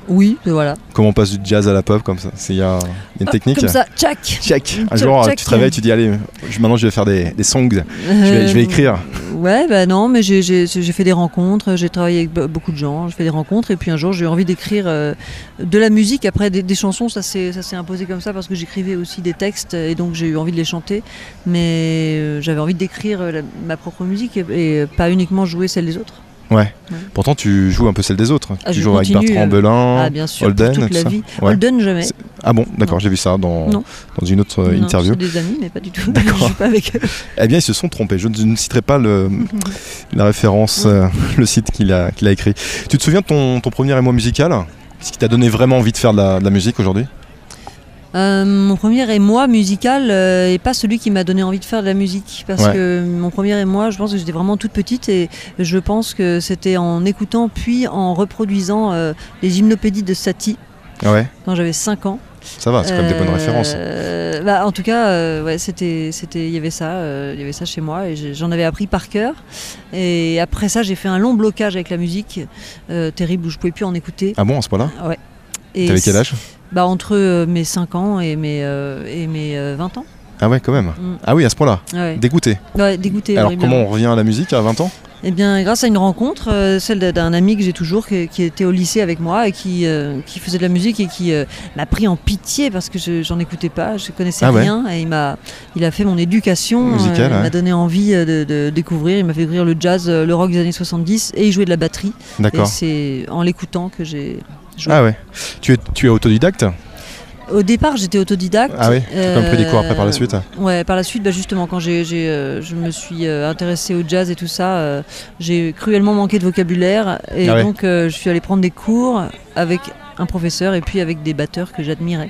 Oui, 0.09 0.37
voilà. 0.45 0.73
Comment 0.93 1.09
on 1.09 1.13
passe 1.13 1.31
du 1.31 1.39
jazz 1.43 1.67
à 1.67 1.73
la 1.73 1.83
pop 1.83 2.01
comme 2.03 2.17
ça 2.19 2.31
Il 2.49 2.55
y 2.55 2.61
a 2.61 2.79
une 3.19 3.27
Hop, 3.27 3.31
technique 3.31 3.59
Comme 3.59 3.69
ça, 3.69 3.85
tchac 3.95 4.17
Check. 4.23 4.79
Un 4.89 4.95
jour, 4.95 5.27
tu 5.37 5.45
te 5.45 5.49
réveilles, 5.49 5.69
tu 5.71 5.81
dis 5.81 5.91
allez, 5.91 6.11
je- 6.49 6.59
maintenant 6.59 6.77
je 6.77 6.87
vais 6.87 6.91
faire 6.91 7.05
des, 7.05 7.25
des 7.31 7.43
songs, 7.43 7.69
je 7.71 8.13
vais, 8.13 8.47
je 8.47 8.53
vais 8.53 8.63
écrire. 8.63 8.93
Euh, 8.95 9.35
Ouais, 9.39 9.67
bah 9.69 9.85
non, 9.85 10.09
mais 10.09 10.21
j'ai- 10.21 10.41
j'ai 10.41 10.67
j'ai 10.67 10.91
fait 10.91 11.05
des 11.05 11.13
rencontres, 11.13 11.77
j'ai 11.77 11.87
travaillé 11.87 12.17
avec 12.19 12.33
be- 12.33 12.47
beaucoup 12.47 12.73
de 12.73 12.77
gens, 12.77 13.07
j'ai 13.07 13.13
fait 13.13 13.23
des 13.23 13.29
rencontres, 13.29 13.71
et 13.71 13.77
puis 13.77 13.89
un 13.89 13.95
jour 13.95 14.11
j'ai 14.11 14.25
eu 14.25 14.27
envie 14.27 14.43
d'écrire 14.43 14.83
euh, 14.87 15.13
de 15.63 15.77
la 15.77 15.89
musique. 15.89 16.25
Après, 16.25 16.49
des, 16.49 16.61
des 16.61 16.75
chansons, 16.75 17.07
ça 17.07 17.21
s'est 17.21 17.53
ça 17.53 17.61
s'est 17.61 17.77
imposé 17.77 18.05
comme 18.05 18.19
ça 18.19 18.33
parce 18.33 18.47
que 18.49 18.55
j'écrivais 18.55 18.97
aussi 18.97 19.21
des 19.21 19.33
textes, 19.33 19.75
et 19.75 19.95
donc 19.95 20.13
j'ai 20.13 20.27
eu 20.27 20.35
envie 20.35 20.51
de 20.51 20.57
les 20.57 20.65
chanter. 20.65 21.03
Mais 21.45 22.17
euh, 22.19 22.41
j'avais 22.41 22.59
envie 22.59 22.73
d'écrire 22.73 23.21
euh, 23.21 23.31
la- 23.31 23.41
ma 23.65 23.77
propre 23.77 24.03
musique 24.03 24.35
et, 24.35 24.81
et 24.81 24.85
pas 24.87 25.09
uniquement 25.09 25.45
jouer 25.45 25.69
celle 25.69 25.85
des 25.85 25.95
autres. 25.97 26.15
Ouais. 26.51 26.57
Ouais. 26.57 26.97
Pourtant, 27.13 27.35
tu 27.35 27.71
joues 27.71 27.87
un 27.87 27.93
peu 27.93 28.01
celle 28.01 28.15
des 28.17 28.31
autres. 28.31 28.49
Ah, 28.65 28.71
tu 28.71 28.81
joues 28.81 28.95
avec 28.97 29.11
Bertrand 29.11 29.43
euh, 29.43 29.45
Belin. 29.45 29.97
ah, 29.99 30.09
bien 30.09 30.25
sûr, 30.25 30.47
Holden, 30.47 30.73
toute 30.73 30.87
tout 30.87 30.93
la 30.93 31.01
ça. 31.03 31.09
vie. 31.09 31.23
Ouais. 31.41 31.49
Holden, 31.49 31.79
jamais. 31.81 32.05
Ah 32.43 32.53
bon, 32.53 32.65
d'accord, 32.77 32.99
j'ai 32.99 33.09
vu 33.09 33.17
ça 33.17 33.37
dans, 33.37 33.67
Non. 33.67 33.83
dans 34.19 34.25
une 34.25 34.39
autre 34.41 34.61
euh, 34.63 34.75
Non, 34.75 34.83
interview. 34.85 35.15
Des 35.15 35.37
amis, 35.37 35.57
mais 35.61 35.69
pas 35.69 35.79
du 35.79 35.91
tout. 35.91 36.01
D'accord. 36.11 36.37
je 36.39 36.47
joue 36.47 36.53
pas 36.55 36.65
avec 36.65 36.95
eux. 36.95 36.99
Eh 37.37 37.47
bien, 37.47 37.59
ils 37.59 37.61
se 37.61 37.73
sont 37.73 37.89
trompés. 37.89 38.17
Je 38.17 38.27
ne 38.27 38.55
citerai 38.55 38.81
pas 38.81 38.97
le, 38.97 39.29
la 40.13 40.25
référence, 40.25 40.83
euh, 40.85 41.05
le 41.37 41.45
site 41.45 41.69
qu'il 41.71 41.93
a, 41.93 42.11
qu'il 42.11 42.27
a 42.27 42.31
écrit. 42.31 42.53
Tu 42.89 42.97
te 42.97 43.03
souviens 43.03 43.21
de 43.21 43.25
ton, 43.25 43.59
ton 43.59 43.69
premier 43.69 43.95
émoi 43.97 44.13
musical? 44.13 44.51
Ce 45.01 45.11
qui 45.11 45.17
t'a 45.17 45.27
donné 45.27 45.47
vraiment 45.49 45.77
envie 45.77 45.91
de 45.91 45.97
faire 45.97 46.11
de 46.13 46.17
la, 46.17 46.39
de 46.39 46.43
la 46.43 46.49
musique 46.49 46.79
aujourd'hui? 46.79 47.05
Euh, 48.15 48.43
mon 48.43 48.75
premier 48.75 49.09
émoi 49.13 49.45
musical 49.47 50.09
euh, 50.09 50.51
est 50.51 50.57
pas 50.57 50.73
celui 50.73 50.97
qui 50.97 51.11
m'a 51.11 51.23
donné 51.23 51.43
envie 51.43 51.59
de 51.59 51.65
faire 51.65 51.81
de 51.81 51.85
la 51.87 51.93
musique 51.93 52.43
parce 52.47 52.65
Ouais. 52.65 52.73
que 52.73 53.03
mon 53.05 53.29
premier 53.29 53.59
émoi, 53.59 53.91
je 53.91 53.97
pense 53.99 54.11
que 54.11 54.17
j'étais 54.17 54.31
vraiment 54.31 54.57
toute 54.57 54.71
petite 54.71 55.09
et 55.09 55.29
je 55.59 55.77
pense 55.77 56.15
que 56.15 56.39
c'était 56.39 56.77
en 56.77 57.05
écoutant 57.05 57.49
puis 57.49 57.87
en 57.87 58.15
reproduisant 58.15 58.91
euh, 58.93 59.13
les 59.43 59.59
hymnopédies 59.59 60.01
de 60.03 60.13
Satie 60.15 60.57
Ah 61.05 61.11
ouais, 61.13 61.27
quand 61.45 61.53
j'avais 61.53 61.71
5 61.71 62.07
ans. 62.07 62.19
ça 62.41 62.71
va, 62.71 62.83
c'est 62.83 62.91
quand 62.95 63.03
même 63.03 63.11
des 63.11 63.13
bonnes 63.17 63.27
Euh, 63.27 63.33
références. 63.33 63.75
bah, 64.43 64.65
en 64.65 64.71
tout 64.71 64.81
cas, 64.83 65.09
euh, 65.09 65.43
ouais, 65.45 65.59
c'était, 65.59 66.09
c'était, 66.11 66.47
il 66.47 66.51
y 66.51 66.57
avait 66.57 66.71
ça, 66.71 66.89
euh, 66.93 67.33
il 67.35 67.39
y 67.39 67.43
avait 67.43 67.53
ça 67.53 67.65
chez 67.65 67.81
moi 67.81 68.07
et 68.07 68.15
j'en 68.33 68.49
avais 68.51 68.63
appris 68.63 68.87
par 68.87 69.07
cœur. 69.09 69.35
Et 69.93 70.39
après 70.39 70.67
ça, 70.67 70.81
j'ai 70.81 70.95
fait 70.95 71.09
un 71.09 71.19
long 71.19 71.35
blocage 71.35 71.75
avec 71.75 71.91
la 71.91 71.97
musique 71.97 72.39
euh, 72.89 73.11
terrible 73.11 73.45
où 73.45 73.49
je 73.51 73.59
pouvais 73.59 73.71
plus 73.71 73.85
en 73.85 73.93
écouter. 73.93 74.33
Ah 74.35 74.45
bon, 74.45 74.57
à 74.57 74.61
ce 74.63 74.69
point-là? 74.69 74.89
Ouais. 75.05 75.19
T'avais 75.75 76.01
quel 76.01 76.17
âge? 76.17 76.33
Bah 76.71 76.85
entre 76.85 77.15
euh, 77.15 77.45
mes 77.47 77.63
5 77.63 77.95
ans 77.95 78.19
et 78.19 78.35
mes 78.35 78.63
euh, 78.63 79.03
et 79.07 79.27
mes 79.27 79.57
euh, 79.57 79.75
20 79.77 79.97
ans. 79.97 80.05
Ah 80.41 80.47
ouais, 80.47 80.59
quand 80.59 80.71
même. 80.71 80.87
Mm. 80.87 81.17
Ah 81.25 81.35
oui, 81.35 81.43
à 81.45 81.49
ce 81.49 81.55
point-là. 81.55 81.81
Ouais. 81.93 82.15
Dégoûté. 82.17 82.57
Ouais, 82.77 82.97
dégoûté. 82.97 83.33
Alors, 83.37 83.47
horriblement. 83.47 83.71
comment 83.73 83.85
on 83.85 83.91
revient 83.91 84.05
à 84.05 84.15
la 84.15 84.23
musique 84.23 84.53
à 84.53 84.61
20 84.61 84.79
ans? 84.81 84.91
Eh 85.21 85.31
bien, 85.31 85.61
grâce 85.63 85.83
à 85.83 85.87
une 85.87 85.97
rencontre, 85.97 86.49
euh, 86.49 86.79
celle 86.79 86.99
d'un 87.11 87.33
ami 87.33 87.57
que 87.57 87.63
j'ai 87.63 87.73
toujours, 87.73 88.07
qui, 88.07 88.29
qui 88.29 88.43
était 88.43 88.63
au 88.63 88.71
lycée 88.71 89.01
avec 89.01 89.19
moi 89.19 89.49
et 89.49 89.51
qui, 89.51 89.85
euh, 89.85 90.21
qui 90.25 90.39
faisait 90.39 90.57
de 90.57 90.63
la 90.63 90.69
musique 90.69 91.01
et 91.01 91.07
qui 91.07 91.33
euh, 91.33 91.43
m'a 91.75 91.85
pris 91.85 92.07
en 92.07 92.15
pitié 92.15 92.71
parce 92.71 92.87
que 92.87 92.97
je 92.97 93.21
j'en 93.21 93.37
écoutais 93.37 93.67
pas, 93.67 93.97
je 93.97 94.11
connaissais 94.13 94.45
Ah 94.45 94.53
ouais. 94.53 94.61
rien 94.61 94.85
et 94.89 95.01
il 95.01 95.09
m'a, 95.09 95.37
il 95.75 95.83
a 95.83 95.91
fait 95.91 96.05
mon 96.05 96.17
éducation, 96.17 96.81
Musicale, 96.85 97.31
il 97.35 97.41
m'a 97.41 97.49
donné 97.49 97.73
envie 97.73 98.13
euh, 98.13 98.23
de, 98.23 98.45
de 98.45 98.69
découvrir, 98.69 99.17
il 99.17 99.25
m'a 99.25 99.33
fait 99.33 99.41
découvrir 99.41 99.65
le 99.65 99.75
jazz, 99.77 100.05
euh, 100.07 100.25
le 100.25 100.33
rock 100.33 100.51
des 100.51 100.61
années 100.61 100.71
70 100.71 101.33
et 101.35 101.47
il 101.47 101.51
jouait 101.51 101.65
de 101.65 101.69
la 101.69 101.75
batterie. 101.75 102.13
Et 102.39 102.43
D'accord. 102.43 102.67
c'est 102.67 103.25
en 103.29 103.41
l'écoutant 103.41 103.89
que 103.89 104.05
j'ai 104.05 104.39
Ah 104.87 105.03
ouais. 105.03 105.15
Tu 105.61 105.73
es, 105.73 105.77
tu 105.93 106.05
es 106.07 106.09
autodidacte 106.09 106.65
Au 107.51 107.63
départ, 107.63 107.97
j'étais 107.97 108.19
autodidacte. 108.19 108.75
Ah 108.77 108.89
oui 108.91 109.01
Tu 109.11 109.17
as 109.17 109.33
quand 109.33 109.41
même 109.41 109.47
pris 109.53 109.57
des 109.57 109.69
cours 109.69 109.79
après 109.79 109.95
par 109.95 110.05
la 110.05 110.11
Euh, 110.11 110.13
suite 110.13 110.35
Ouais, 110.57 110.83
par 110.83 110.95
la 110.95 111.03
suite, 111.03 111.23
bah, 111.23 111.31
justement, 111.31 111.65
quand 111.67 111.79
j'ai, 111.79 112.05
j'ai, 112.05 112.29
euh, 112.29 112.61
je 112.61 112.75
me 112.75 112.91
suis 112.91 113.25
euh, 113.25 113.49
intéressée 113.49 113.95
au 113.95 114.03
jazz 114.07 114.29
et 114.29 114.35
tout 114.35 114.47
ça, 114.47 114.77
euh, 114.77 115.01
j'ai 115.39 115.73
cruellement 115.73 116.13
manqué 116.13 116.37
de 116.39 116.43
vocabulaire 116.43 117.19
et 117.35 117.49
Ah 117.49 117.63
donc 117.63 117.83
euh, 117.83 118.09
je 118.09 118.15
suis 118.15 118.29
allée 118.29 118.41
prendre 118.41 118.61
des 118.61 118.69
cours 118.71 119.23
avec 119.55 119.81
un 120.17 120.25
professeur 120.25 120.73
et 120.75 120.81
puis 120.81 121.01
avec 121.01 121.23
des 121.23 121.33
batteurs 121.33 121.71
que 121.71 121.81
j'admirais. 121.83 122.29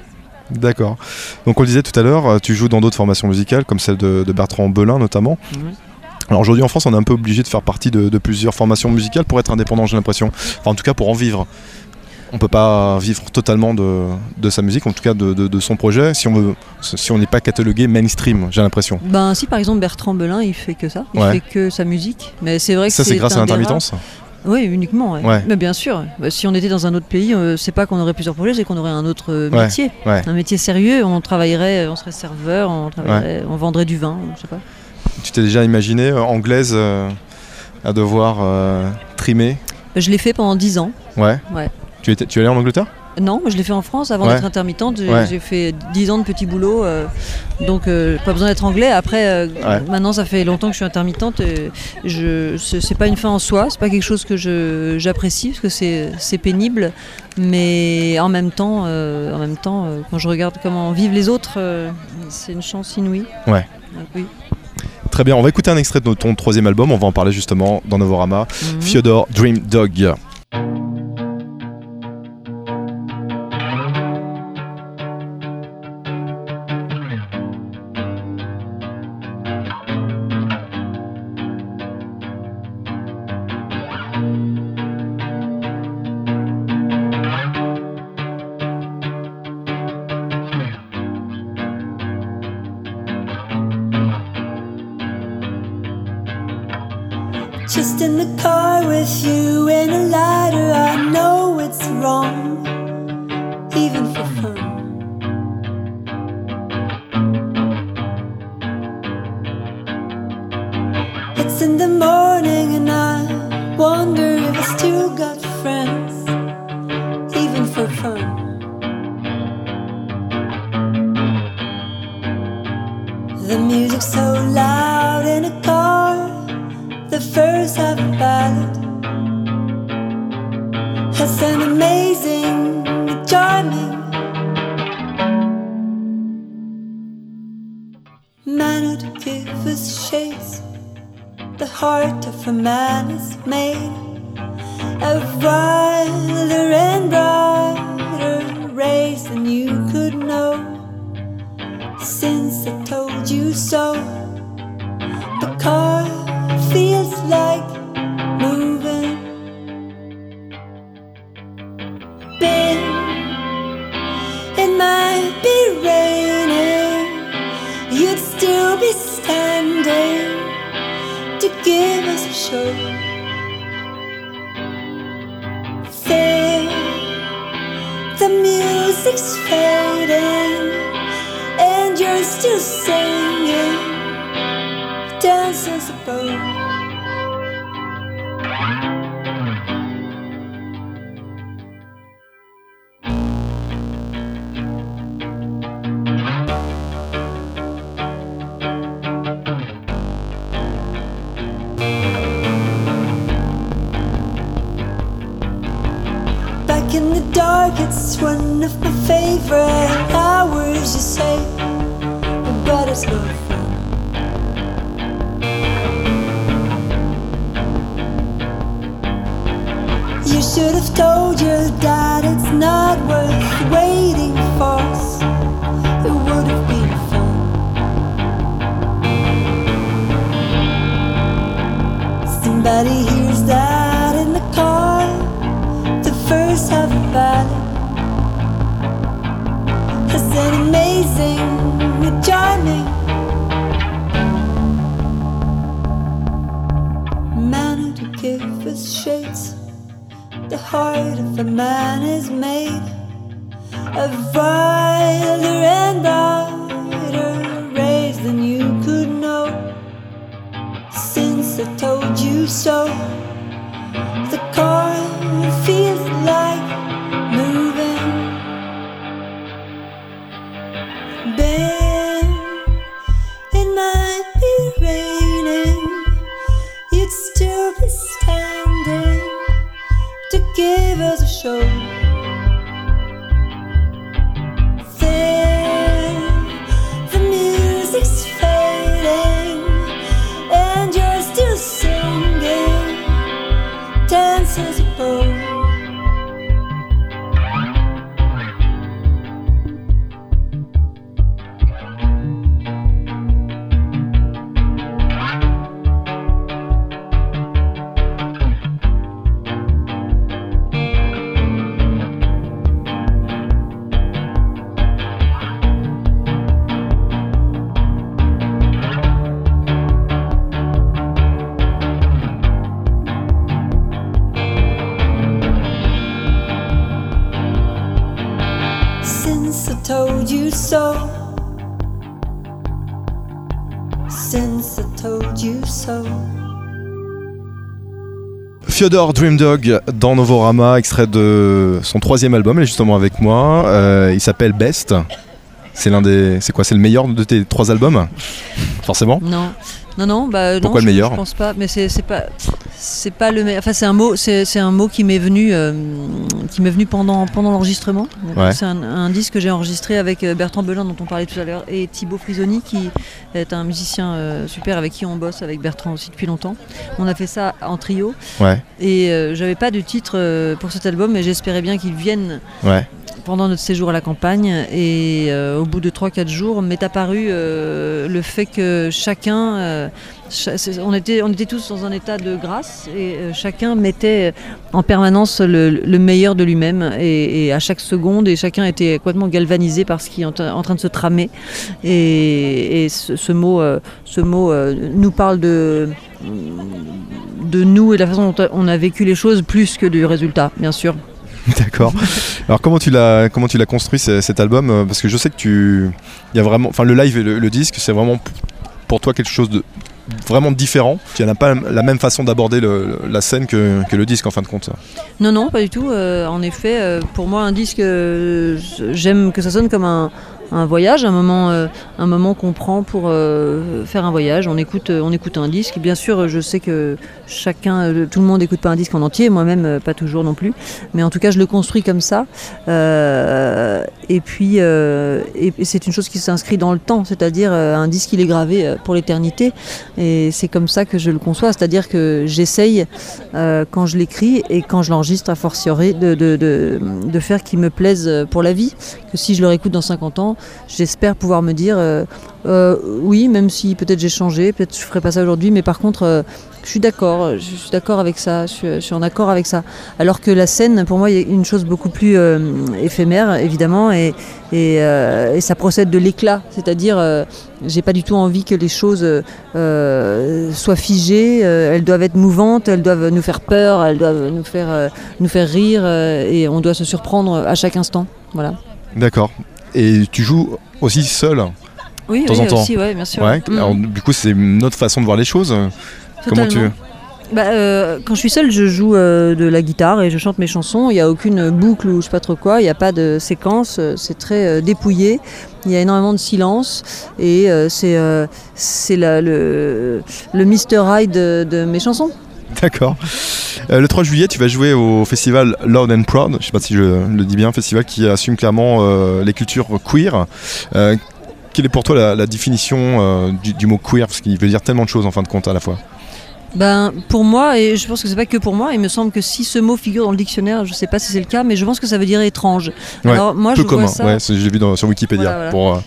D'accord. 0.52 0.98
Donc 1.46 1.60
on 1.60 1.64
le 1.64 1.68
disait 1.68 1.84
tout 1.84 1.98
à 2.00 2.02
l'heure, 2.04 2.40
tu 2.42 2.56
joues 2.56 2.70
dans 2.70 2.82
d'autres 2.82 2.96
formations 2.96 3.28
musicales, 3.28 3.66
comme 3.66 3.80
celle 3.80 3.98
de, 3.98 4.24
de 4.26 4.32
Bertrand 4.32 4.70
Belin 4.70 4.98
notamment. 5.00 5.38
Alors 6.30 6.42
aujourd'hui 6.42 6.64
en 6.64 6.68
France, 6.68 6.86
on 6.86 6.94
est 6.94 6.98
un 6.98 7.04
peu 7.04 7.14
obligé 7.14 7.44
de 7.44 7.48
faire 7.48 7.62
partie 7.64 7.92
de, 7.92 8.10
de 8.10 8.18
plusieurs 8.20 8.54
formations 8.54 8.90
musicales 8.90 9.26
pour 9.26 9.40
être 9.40 9.52
indépendant, 9.52 9.86
j'ai 9.86 9.96
l'impression. 9.96 10.32
Enfin 10.60 10.72
en 10.72 10.76
tout 10.76 10.84
cas 10.84 10.94
pour 10.94 11.10
en 11.10 11.14
vivre. 11.14 11.46
On 12.32 12.38
peut 12.38 12.48
pas 12.48 13.00
vivre 13.00 13.24
totalement 13.32 13.74
de, 13.74 14.06
de 14.38 14.50
sa 14.50 14.62
musique, 14.62 14.86
en 14.86 14.92
tout 14.92 15.02
cas 15.02 15.14
de, 15.14 15.34
de- 15.34 15.48
de 15.48 15.60
son 15.60 15.76
projet, 15.76 16.14
si 16.14 16.28
on 16.28 16.34
veut, 16.34 16.56
si 16.82 17.12
on 17.12 17.18
n'est 17.18 17.26
pas 17.26 17.42
catalogué 17.42 17.88
mainstream, 17.88 18.48
j'ai 18.52 18.62
l'impression. 18.62 19.00
Ben 19.04 19.34
si 19.34 19.48
par 19.48 19.58
exemple 19.58 19.80
Bertrand 19.80 20.14
Belin, 20.14 20.42
il 20.42 20.54
fait 20.54 20.76
que 20.76 20.90
ça, 20.90 21.06
il 21.14 21.20
Ouais. 21.22 21.32
fait 21.34 21.40
que 21.40 21.70
sa 21.70 21.86
musique. 21.86 22.34
Mais 22.42 22.60
c'est 22.60 22.76
vrai 22.76 22.90
que 22.90 22.94
Ça 22.94 23.04
c'est 23.04 23.16
grâce 23.16 23.36
à 23.36 23.40
l'intermittence 23.40 23.94
Oui, 24.46 24.62
uniquement. 24.64 25.14
ouais. 25.14 25.24
Ouais. 25.26 25.44
Mais 25.48 25.56
bien 25.56 25.74
sûr. 25.74 26.04
Bah, 26.20 26.30
si 26.30 26.46
on 26.48 26.54
était 26.54 26.70
dans 26.70 26.86
un 26.86 26.94
autre 26.94 27.08
pays, 27.08 27.34
euh, 27.34 27.58
c'est 27.58 27.72
pas 27.72 27.86
qu'on 27.88 28.00
aurait 28.00 28.14
plusieurs 28.14 28.36
projets, 28.36 28.54
c'est 28.54 28.64
qu'on 28.64 28.78
aurait 28.78 28.90
un 28.92 29.06
autre 29.06 29.34
euh, 29.34 29.50
métier, 29.50 29.90
un 30.06 30.34
métier 30.34 30.58
sérieux. 30.58 31.04
On 31.04 31.20
travaillerait, 31.22 31.88
on 31.88 31.96
serait 31.96 32.12
serveur, 32.12 32.70
on 32.70 32.90
travaillerait, 32.92 33.44
on 33.50 33.56
vendrait 33.56 33.86
du 33.86 33.98
vin, 33.98 34.18
je 34.36 34.42
sais 34.42 34.48
pas. 34.48 34.60
Tu 35.24 35.32
t'es 35.32 35.42
déjà 35.42 35.64
imaginé 35.64 36.10
euh, 36.10 36.22
anglaise 36.22 36.72
euh, 36.74 37.10
à 37.84 37.92
devoir 37.92 38.38
euh, 38.42 38.88
trimer? 39.18 39.58
Je 39.96 40.10
l'ai 40.12 40.18
fait 40.20 40.32
pendant 40.34 40.56
10 40.56 40.78
ans. 40.78 40.92
Ouais. 41.18 41.40
Ouais. 41.54 41.70
Tu, 42.02 42.12
étais, 42.12 42.26
tu 42.26 42.40
es 42.40 42.42
allé 42.42 42.50
en 42.50 42.58
Angleterre 42.58 42.86
Non, 43.20 43.42
je 43.48 43.58
l'ai 43.58 43.64
fait 43.64 43.74
en 43.74 43.82
France 43.82 44.12
avant 44.12 44.28
Ouais. 44.28 44.36
d'être 44.36 44.46
intermittente. 44.46 44.98
J'ai 44.98 45.12
Ouais. 45.12 45.40
fait 45.40 45.74
10 45.94 46.12
ans 46.12 46.18
de 46.18 46.24
petit 46.24 46.46
boulot, 46.46 46.84
euh, 46.86 47.06
donc 47.68 47.88
euh, 47.88 48.18
pas 48.24 48.32
besoin 48.32 48.48
d'être 48.48 48.64
anglais. 48.64 48.90
Après, 48.92 49.28
euh, 49.28 49.48
Ouais. 49.48 49.82
maintenant, 49.90 50.14
ça 50.14 50.24
fait 50.24 50.44
longtemps 50.46 50.68
que 50.68 50.74
je 50.74 50.78
suis 50.78 50.86
intermittente. 50.86 51.40
et 51.42 51.72
je, 52.06 52.56
c'est 52.58 52.98
pas 52.98 53.08
une 53.08 53.18
fin 53.18 53.30
en 53.30 53.40
soi, 53.40 53.68
c'est 53.70 53.80
pas 53.80 53.90
quelque 53.90 54.04
chose 54.04 54.24
que 54.24 54.38
je- 54.38 54.96
j'apprécie 54.98 55.50
parce 55.50 55.60
que 55.60 55.70
c'est 55.70 56.12
c'est 56.20 56.38
pénible. 56.38 56.92
Mais 57.38 58.18
en 58.20 58.30
même 58.30 58.52
temps, 58.52 58.84
en 58.84 59.38
même 59.38 59.58
temps, 59.58 59.88
quand 60.10 60.18
je 60.18 60.28
regarde 60.28 60.56
comment 60.64 60.92
vivent 60.92 61.14
les 61.14 61.28
autres, 61.30 61.58
c'est 62.30 62.54
une 62.54 62.62
chance 62.62 62.96
inouïe. 62.98 63.26
Ouais. 63.48 63.68
Oui. 64.16 64.26
Très 65.12 65.24
bien, 65.24 65.36
on 65.36 65.42
va 65.42 65.50
écouter 65.50 65.72
un 65.72 65.78
extrait 65.78 66.00
de 66.00 66.14
ton 66.14 66.36
troisième 66.36 66.68
album, 66.68 66.92
on 66.92 66.98
va 66.98 67.08
en 67.08 67.12
parler 67.12 67.32
justement 67.32 67.82
dans 67.86 67.98
Novorama. 67.98 68.48
Mhm. 68.76 68.82
Fyodor 68.82 69.28
Dream 69.34 69.58
Dog. 69.58 70.14
Just 97.70 98.02
in 98.02 98.18
the 98.18 98.42
car 98.42 98.84
with 98.88 99.24
you 99.24 99.70
in 99.70 99.92
a 99.92 100.04
lighter, 100.08 100.72
I 100.72 101.12
know 101.12 101.60
it's 101.60 101.86
wrong, 102.02 102.66
even 103.76 104.12
for 104.12 104.26
fun. 104.42 104.69
A 142.30 142.54
man 142.54 143.10
is 143.10 143.38
made 143.48 143.89
Awake 206.90 207.02
in 207.02 207.14
the 207.14 207.22
dark, 207.34 207.74
it's 207.80 208.18
one 208.20 208.64
of 208.64 208.80
my 208.82 208.92
favorite 209.06 210.12
hours, 210.12 210.96
you 210.96 211.02
say. 211.02 211.38
But 212.66 212.90
it's 212.90 213.06
no 213.06 213.20
fun. 213.48 213.70
You 220.26 220.42
should 220.42 220.76
have 220.76 220.96
told 220.96 221.40
your 221.42 221.70
dad 221.80 222.26
it's 222.26 222.52
not 222.52 222.98
worth 223.08 223.72
waiting 223.72 224.36
for. 224.58 224.80
It 226.08 226.14
would 226.26 226.48
have 226.48 226.68
been 226.70 226.92
fun. 227.10 227.30
Somebody 232.44 232.98
hears 233.10 233.29
ballad 237.20 237.64
has 240.12 240.28
an 240.46 240.54
amazing, 240.64 241.48
charming 242.28 242.88
manner 247.54 247.92
to 248.00 248.06
give 248.24 248.68
us 248.72 248.82
shades. 249.02 249.44
The 250.52 250.60
heart 250.72 251.18
of 251.26 251.40
a 251.46 251.48
man 251.64 252.00
is 252.18 252.26
made 252.48 252.88
of 254.04 254.12
wilder 254.36 255.60
and 255.82 255.98
brighter 256.08 257.34
rays 257.80 258.18
than 258.26 258.38
you 258.52 258.64
could 258.86 259.10
know. 259.24 259.46
Since 261.14 261.48
I 261.64 261.66
told 261.86 262.18
you 262.28 262.48
so, 262.48 262.78
you 330.50 330.56
so. 330.56 330.94
Since 334.10 334.80
I 334.80 335.02
told 335.02 335.40
you 335.42 335.64
so. 335.66 336.04
Fyodor 338.68 339.14
Dreamdog 339.14 339.80
dans 339.94 340.16
Novorama, 340.16 340.80
extrait 340.80 341.08
de 341.08 341.80
son 341.84 342.00
troisième 342.00 342.34
album, 342.34 342.58
elle 342.58 342.64
est 342.64 342.68
justement 342.68 342.96
avec 342.96 343.20
moi. 343.20 343.66
Euh, 343.68 344.12
il 344.14 344.22
s'appelle 344.22 344.54
Best. 344.54 344.96
C'est 345.74 345.90
l'un 345.90 346.02
des. 346.02 346.40
C'est 346.42 346.52
quoi 346.52 346.64
C'est 346.64 346.76
le 346.76 346.82
meilleur 346.82 347.08
de 347.08 347.24
tes 347.24 347.46
trois 347.46 347.70
albums? 347.72 348.08
Forcément. 348.84 349.20
Non, 349.22 349.52
non, 350.00 350.08
non. 350.08 350.28
Bah, 350.28 350.60
non, 350.60 350.74
le 350.74 350.80
je- 350.82 350.86
meilleur 350.86 351.12
Je 351.12 351.16
pense 351.16 351.34
pas, 351.34 351.54
mais 351.56 351.68
c'est 351.68 351.88
pas, 352.02 352.24
c'est 352.76 353.14
pas 353.14 353.32
le. 353.32 353.58
Enfin, 353.58 353.74
c'est 353.74 353.86
un 353.86 353.94
mot, 353.94 354.16
c'est 354.16 354.58
un 354.60 354.72
mot 354.72 354.88
qui 354.88 355.04
m'est 355.04 355.20
venu, 355.20 355.54
euh, 355.54 355.74
qui 356.52 356.62
m'est 356.62 356.70
venu 356.70 356.86
pendant 356.86 357.26
pendant 357.28 357.52
l'enregistrement. 357.52 358.08
Ouais. 358.36 358.52
C'est 358.54 358.66
un, 358.66 358.82
un 358.82 359.10
disque 359.10 359.34
que 359.34 359.40
j'ai 359.40 359.52
enregistré 359.52 359.98
avec 359.98 360.24
euh, 360.24 360.34
Bertrand 360.36 360.64
Belin 360.64 360.86
dont 360.86 360.96
on 361.00 361.06
parlait 361.06 361.26
tout 361.26 361.40
à 361.40 361.44
l'heure 361.44 361.64
et 361.68 361.88
Thibaut 361.88 362.18
Frisoni 362.18 362.62
qui 362.62 362.90
est 363.36 363.54
un 363.54 363.64
musicien 363.64 364.14
euh, 364.14 364.48
super 364.48 364.78
avec 364.78 364.94
qui 364.94 365.06
on 365.06 365.16
bosse 365.18 365.42
avec 365.42 365.60
Bertrand 365.62 365.94
aussi 365.94 366.10
depuis 366.10 366.26
longtemps. 366.28 366.56
On 366.98 367.08
a 367.08 367.14
fait 367.16 367.28
ça 367.28 367.56
en 367.62 367.78
trio 367.78 368.14
Ouais, 368.40 368.62
et 368.80 369.12
euh, 369.12 369.36
j'avais 369.36 369.56
pas 369.56 369.72
de 369.72 369.82
titre 369.82 370.56
pour 370.56 370.72
cet 370.72 370.86
album, 370.86 371.12
mais 371.12 371.24
j'espérais 371.24 371.62
bien 371.62 371.78
qu'il 371.78 371.94
vienne 371.94 372.40
ouais. 372.64 372.88
pendant 373.26 373.48
notre 373.48 373.62
séjour 373.62 373.90
à 373.90 373.94
la 373.94 374.02
campagne 374.02 374.66
et 374.72 375.30
au 375.60 375.66
bout 375.66 375.80
de 375.82 375.90
3-4 375.90 376.28
jours 376.28 376.62
m'est 376.62 376.82
apparu 376.84 377.28
le 377.30 378.22
fait 378.24 378.46
que 378.46 378.90
chacun, 378.92 379.89
on, 380.82 380.94
était, 380.94 381.22
on 381.22 381.30
était 381.32 381.46
tous 381.46 381.70
dans 381.70 381.86
un 381.86 381.92
état 381.92 382.18
de 382.18 382.36
grâce 382.36 382.88
et 382.96 383.16
euh, 383.16 383.34
chacun 383.34 383.76
mettait 383.76 384.34
en 384.74 384.84
permanence 384.84 385.42
le, 385.42 385.70
le 385.70 386.00
meilleur 386.00 386.36
de 386.36 386.44
lui-même 386.44 386.94
et, 387.00 387.52
à 387.54 387.60
chaque 387.60 387.80
seconde 387.80 388.28
et 388.28 388.36
chacun 388.36 388.66
était 388.66 388.98
complètement 388.98 389.28
galvanisé 389.28 389.86
par 389.86 390.02
ce 390.02 390.10
qui 390.10 390.22
est 390.22 390.26
en, 390.26 390.32
tra- 390.32 390.52
en 390.52 390.62
train 390.62 390.76
de 390.76 390.80
se 390.80 390.88
tramer 390.88 391.30
et, 391.84 392.88
ce, 392.90 393.32
mot, 393.32 393.62
euh, 393.62 393.80
ce 394.06 394.22
mot 394.22 394.52
euh, 394.52 394.76
nous 394.94 395.12
parle 395.12 395.40
de 395.40 395.90
nous 397.54 397.94
et 397.94 397.98
de 397.98 398.04
la 398.04 398.08
façon 398.08 398.32
dont 398.32 398.48
on 398.52 398.68
a 398.68 398.78
vécu 398.78 399.06
les 399.06 399.16
choses 399.16 399.42
plus 399.42 399.78
que 399.78 399.86
du 399.86 400.06
résultat, 400.06 400.52
bien 400.58 400.72
sûr. 400.72 400.96
D'accord. 401.58 401.94
Alors 402.48 402.62
comment 402.62 402.78
tu 402.80 402.92
l'as 402.92 403.30
comment 403.30 403.48
tu 403.48 403.58
l'as 403.58 403.66
construit 403.66 403.98
ce- 403.98 404.22
cet 404.22 404.40
album? 404.40 404.70
Euh, 404.70 404.86
Parce 404.86 405.02
que 405.02 405.08
je 405.08 405.18
sais 405.18 405.30
que 405.30 405.36
tu 405.38 405.90
y 406.36 406.40
a 406.40 406.44
vraiment 406.44 406.70
enfin 406.70 406.84
le 406.84 406.94
live 406.94 407.18
et 407.18 407.24
le, 407.24 407.50
disque 407.50 407.76
c'est 407.80 407.94
vraiment 407.94 408.20
pour 408.90 409.00
toi 409.00 409.14
quelque 409.14 409.30
chose 409.30 409.50
de 409.50 409.64
vraiment 410.28 410.52
différent. 410.52 411.00
Tu 411.16 411.24
n'as 411.24 411.36
pas 411.36 411.54
la 411.54 411.84
même 411.84 412.00
façon 412.00 412.24
d'aborder 412.24 412.60
la 413.08 413.22
scène 413.22 413.46
que, 413.46 413.84
que 413.90 413.96
le 413.96 414.06
disque 414.06 414.26
en 414.26 414.32
fin 414.32 414.42
de 414.42 414.48
compte. 414.48 414.70
Non, 415.20 415.32
non, 415.32 415.50
pas 415.50 415.62
du 415.62 415.70
tout. 415.70 415.90
Euh, 415.90 416.26
en 416.26 416.42
effet, 416.42 416.82
euh, 416.82 417.00
pour 417.14 417.28
moi, 417.28 417.44
un 417.44 417.52
disque, 417.52 417.80
euh, 417.80 418.58
j'aime 418.92 419.32
que 419.32 419.42
ça 419.42 419.52
sonne 419.52 419.70
comme 419.70 419.86
un, 419.86 420.12
un 420.52 420.66
voyage, 420.66 421.06
un 421.06 421.12
moment, 421.12 421.52
euh, 421.52 421.68
un 421.98 422.08
moment 422.08 422.34
qu'on 422.34 422.54
prend 422.54 422.84
pour 422.84 423.04
euh, 423.06 423.86
faire 423.86 424.06
un 424.06 424.12
voyage. 424.12 424.48
On 424.48 424.58
écoute, 424.58 424.90
euh, 424.90 425.02
on 425.02 425.12
écoute 425.12 425.38
un 425.38 425.48
disque. 425.48 425.80
Bien 425.80 425.96
sûr, 425.96 426.28
je 426.28 426.40
sais 426.40 426.60
que 426.60 426.98
chacun, 427.28 427.94
tout 428.10 428.20
le 428.20 428.26
monde 428.26 428.40
n'écoute 428.40 428.62
pas 428.62 428.70
un 428.70 428.76
disque 428.76 428.96
en 428.96 429.02
entier. 429.02 429.30
Moi-même, 429.30 429.80
pas 429.80 429.94
toujours 429.94 430.24
non 430.24 430.34
plus. 430.34 430.54
Mais 430.94 431.04
en 431.04 431.10
tout 431.10 431.20
cas, 431.20 431.32
je 431.32 431.40
le 431.40 431.46
construis 431.46 431.84
comme 431.84 432.02
ça. 432.02 432.26
Euh, 432.68 433.84
et 434.10 434.22
puis, 434.22 434.60
c'est 435.64 435.86
une 435.86 435.94
chose 435.94 436.10
qui 436.10 436.18
s'inscrit 436.18 436.58
dans 436.58 436.74
le 436.74 436.80
temps, 436.80 437.06
c'est-à-dire 437.06 437.52
un 437.52 437.88
disque, 437.88 438.14
il 438.14 438.22
est 438.22 438.26
gravé 438.26 438.76
pour 438.84 438.96
l'éternité. 438.96 439.54
Et 439.98 440.32
c'est 440.32 440.48
comme 440.48 440.68
ça 440.68 440.86
que 440.86 440.98
je 440.98 441.12
le 441.12 441.20
conçois, 441.20 441.54
c'est-à-dire 441.54 441.88
que 441.88 442.24
j'essaye 442.26 442.86
quand 443.34 443.86
je 443.86 443.98
l'écris 443.98 444.44
et 444.50 444.62
quand 444.62 444.82
je 444.82 444.90
l'enregistre 444.90 445.30
à 445.30 445.36
fortiori 445.36 445.94
de, 445.94 446.16
de, 446.16 446.36
de, 446.36 446.80
de 447.06 447.20
faire 447.20 447.44
qu'il 447.44 447.60
me 447.60 447.70
plaise 447.70 448.26
pour 448.32 448.42
la 448.42 448.54
vie. 448.54 448.74
Que 449.12 449.18
si 449.18 449.36
je 449.36 449.42
le 449.42 449.48
réécoute 449.48 449.72
dans 449.72 449.82
50 449.82 450.20
ans, 450.20 450.36
j'espère 450.68 451.16
pouvoir 451.16 451.42
me 451.42 451.54
dire 451.54 451.76
euh, 451.78 452.06
euh, 452.46 452.78
oui, 453.02 453.28
même 453.28 453.50
si 453.50 453.76
peut-être 453.76 454.00
j'ai 454.00 454.10
changé, 454.10 454.54
peut-être 454.54 454.76
je 454.76 454.82
ferai 454.82 455.02
pas 455.02 455.12
ça 455.12 455.22
aujourd'hui, 455.22 455.52
mais 455.52 455.62
par 455.62 455.80
contre, 455.80 456.04
euh, 456.04 456.22
je 456.64 456.70
suis 456.70 456.80
d'accord, 456.80 457.34
je 457.34 457.40
suis 457.40 457.70
d'accord 457.72 458.00
avec 458.00 458.18
ça, 458.18 458.46
je 458.46 458.80
suis, 458.80 458.94
en 458.94 459.02
accord 459.02 459.30
avec 459.30 459.46
ça. 459.46 459.64
Alors 459.98 460.22
que 460.22 460.32
la 460.32 460.48
scène, 460.48 460.86
pour 460.86 460.98
moi, 460.98 461.08
a 461.08 461.12
une 461.12 461.46
chose 461.46 461.66
beaucoup 461.66 461.90
plus 461.90 462.18
éphémère, 462.82 463.36
évidemment, 463.36 463.92
et, 463.92 464.14
ça 465.40 465.56
procède 465.56 465.90
de 465.90 465.98
l'éclat, 465.98 466.42
c'est-à-dire, 466.50 467.26
j'ai 467.66 467.82
pas 467.82 467.94
du 467.94 468.04
tout 468.04 468.16
envie 468.16 468.44
que 468.44 468.56
les 468.56 468.68
choses 468.68 469.06
soient 469.54 470.76
figées, 470.76 471.40
elles 471.40 471.86
doivent 471.86 472.04
être 472.04 472.16
mouvantes, 472.16 472.68
elles 472.68 472.84
doivent 472.84 473.08
nous 473.08 473.22
faire 473.22 473.40
peur, 473.40 473.84
elles 473.86 473.98
doivent 473.98 474.30
nous 474.30 474.44
faire, 474.44 474.92
nous 475.22 475.30
faire 475.30 475.48
rire, 475.48 475.88
et 475.88 476.50
on 476.50 476.60
doit 476.60 476.74
se 476.74 476.84
surprendre 476.84 477.38
à 477.38 477.56
chaque 477.56 477.78
instant. 477.78 478.06
Voilà. 478.34 478.56
D'accord. 478.96 479.32
Et 479.76 480.04
tu 480.12 480.24
joues 480.24 480.58
aussi 480.82 481.04
seul 481.04 481.40
Oui, 482.08 482.26
temps 482.26 482.34
oui, 482.34 482.40
en 482.42 482.46
temps. 482.48 482.62
aussi, 482.62 482.78
ouais, 482.78 482.94
bien 482.94 483.06
sûr. 483.06 483.24
Ouais. 483.24 483.42
Mm. 483.48 483.54
Alors, 483.58 483.76
du 483.76 484.02
coup, 484.02 484.14
c'est 484.14 484.32
une 484.32 484.64
autre 484.64 484.78
façon 484.78 485.02
de 485.02 485.06
voir 485.06 485.18
les 485.18 485.26
choses. 485.26 485.56
Comment 486.28 486.48
tu. 486.48 486.60
Bah, 487.32 487.44
euh, 487.46 488.00
quand 488.04 488.16
je 488.16 488.20
suis 488.22 488.30
seule, 488.32 488.50
je 488.50 488.66
joue 488.66 488.96
euh, 488.96 489.36
de 489.36 489.46
la 489.46 489.62
guitare 489.62 490.02
et 490.02 490.10
je 490.10 490.18
chante 490.18 490.40
mes 490.40 490.48
chansons. 490.48 490.90
Il 490.90 490.96
n'y 490.96 491.00
a 491.00 491.10
aucune 491.10 491.52
boucle 491.52 491.88
ou 491.88 492.02
je 492.02 492.06
sais 492.06 492.10
pas 492.12 492.20
trop 492.20 492.36
quoi. 492.36 492.60
Il 492.60 492.64
n'y 492.64 492.70
a 492.70 492.76
pas 492.76 492.92
de 492.92 493.18
séquence. 493.20 493.80
C'est 493.98 494.18
très 494.18 494.48
euh, 494.48 494.62
dépouillé. 494.62 495.20
Il 495.66 495.72
y 495.72 495.76
a 495.76 495.82
énormément 495.82 496.14
de 496.14 496.18
silence 496.18 496.84
et 497.20 497.48
c'est 497.68 497.98
c'est 498.56 498.96
le, 498.96 500.02
le 500.34 500.46
Mr. 500.46 500.82
Hyde 500.88 501.12
de, 501.12 501.46
de 501.50 501.66
mes 501.66 501.80
chansons. 501.80 502.12
D'accord. 502.62 502.96
Euh, 503.72 503.80
le 503.80 503.88
3 503.88 504.04
juillet, 504.04 504.28
tu 504.28 504.40
vas 504.40 504.48
jouer 504.48 504.74
au 504.74 505.06
festival 505.06 505.56
Loud 505.66 505.92
and 505.92 506.04
Proud. 506.04 506.38
Je 506.40 506.46
sais 506.46 506.52
pas 506.52 506.60
si 506.60 506.76
je 506.76 506.82
le 506.82 507.26
dis 507.26 507.36
bien, 507.36 507.52
festival 507.52 507.86
qui 507.86 508.08
assume 508.08 508.36
clairement 508.36 508.80
euh, 508.82 509.24
les 509.24 509.34
cultures 509.34 509.68
queer. 509.84 510.26
Euh, 510.76 510.96
quelle 511.54 511.66
est 511.66 511.70
pour 511.70 511.84
toi 511.84 512.16
la, 512.16 512.28
définition 512.28 513.34
du, 513.44 513.54
du 513.54 513.66
mot 513.66 513.78
queer? 513.78 514.08
Parce 514.08 514.22
qu'il 514.22 514.38
veut 514.38 514.48
dire 514.48 514.62
tellement 514.62 514.84
de 514.84 514.90
choses 514.90 515.06
en 515.06 515.12
fin 515.12 515.24
de 515.24 515.28
compte 515.28 515.48
à 515.48 515.54
la 515.54 515.60
fois. 515.60 515.78
Ben, 516.56 516.92
pour 517.10 517.24
moi, 517.24 517.60
et 517.60 517.76
je 517.78 517.88
pense 517.88 518.02
que 518.02 518.08
c'est 518.08 518.16
pas 518.16 518.26
que 518.26 518.38
pour 518.38 518.56
moi, 518.56 518.72
il 518.74 518.80
me 518.80 518.88
semble 518.88 519.12
que 519.12 519.22
si 519.22 519.44
ce 519.44 519.60
mot 519.60 519.78
figure 519.78 520.06
dans 520.06 520.12
le 520.12 520.18
dictionnaire, 520.18 520.66
je 520.66 520.74
sais 520.74 520.88
pas 520.88 520.98
si 521.00 521.12
c'est 521.12 521.20
le 521.20 521.26
cas, 521.26 521.44
mais 521.44 521.56
je 521.56 521.64
pense 521.66 521.80
que 521.80 521.86
ça 521.88 521.98
veut 521.98 522.06
dire 522.06 522.22
étrange. 522.22 522.72
Ouais, 523.06 523.12
Alors 523.12 523.36
moi, 523.36 523.54
Peu 523.54 523.62
je 523.62 523.68
commun, 523.68 523.86
vois 523.86 523.92
ça. 523.92 524.06
ouais, 524.06 524.18
l'ai 524.44 524.50
vu 524.50 524.58
dans- 524.60 524.76
sur 524.76 524.88
Wikipédia. 524.88 525.24
Voilà, 525.26 525.38
voilà. 525.38 525.52
Pour, 525.52 525.74
euh, 525.76 525.80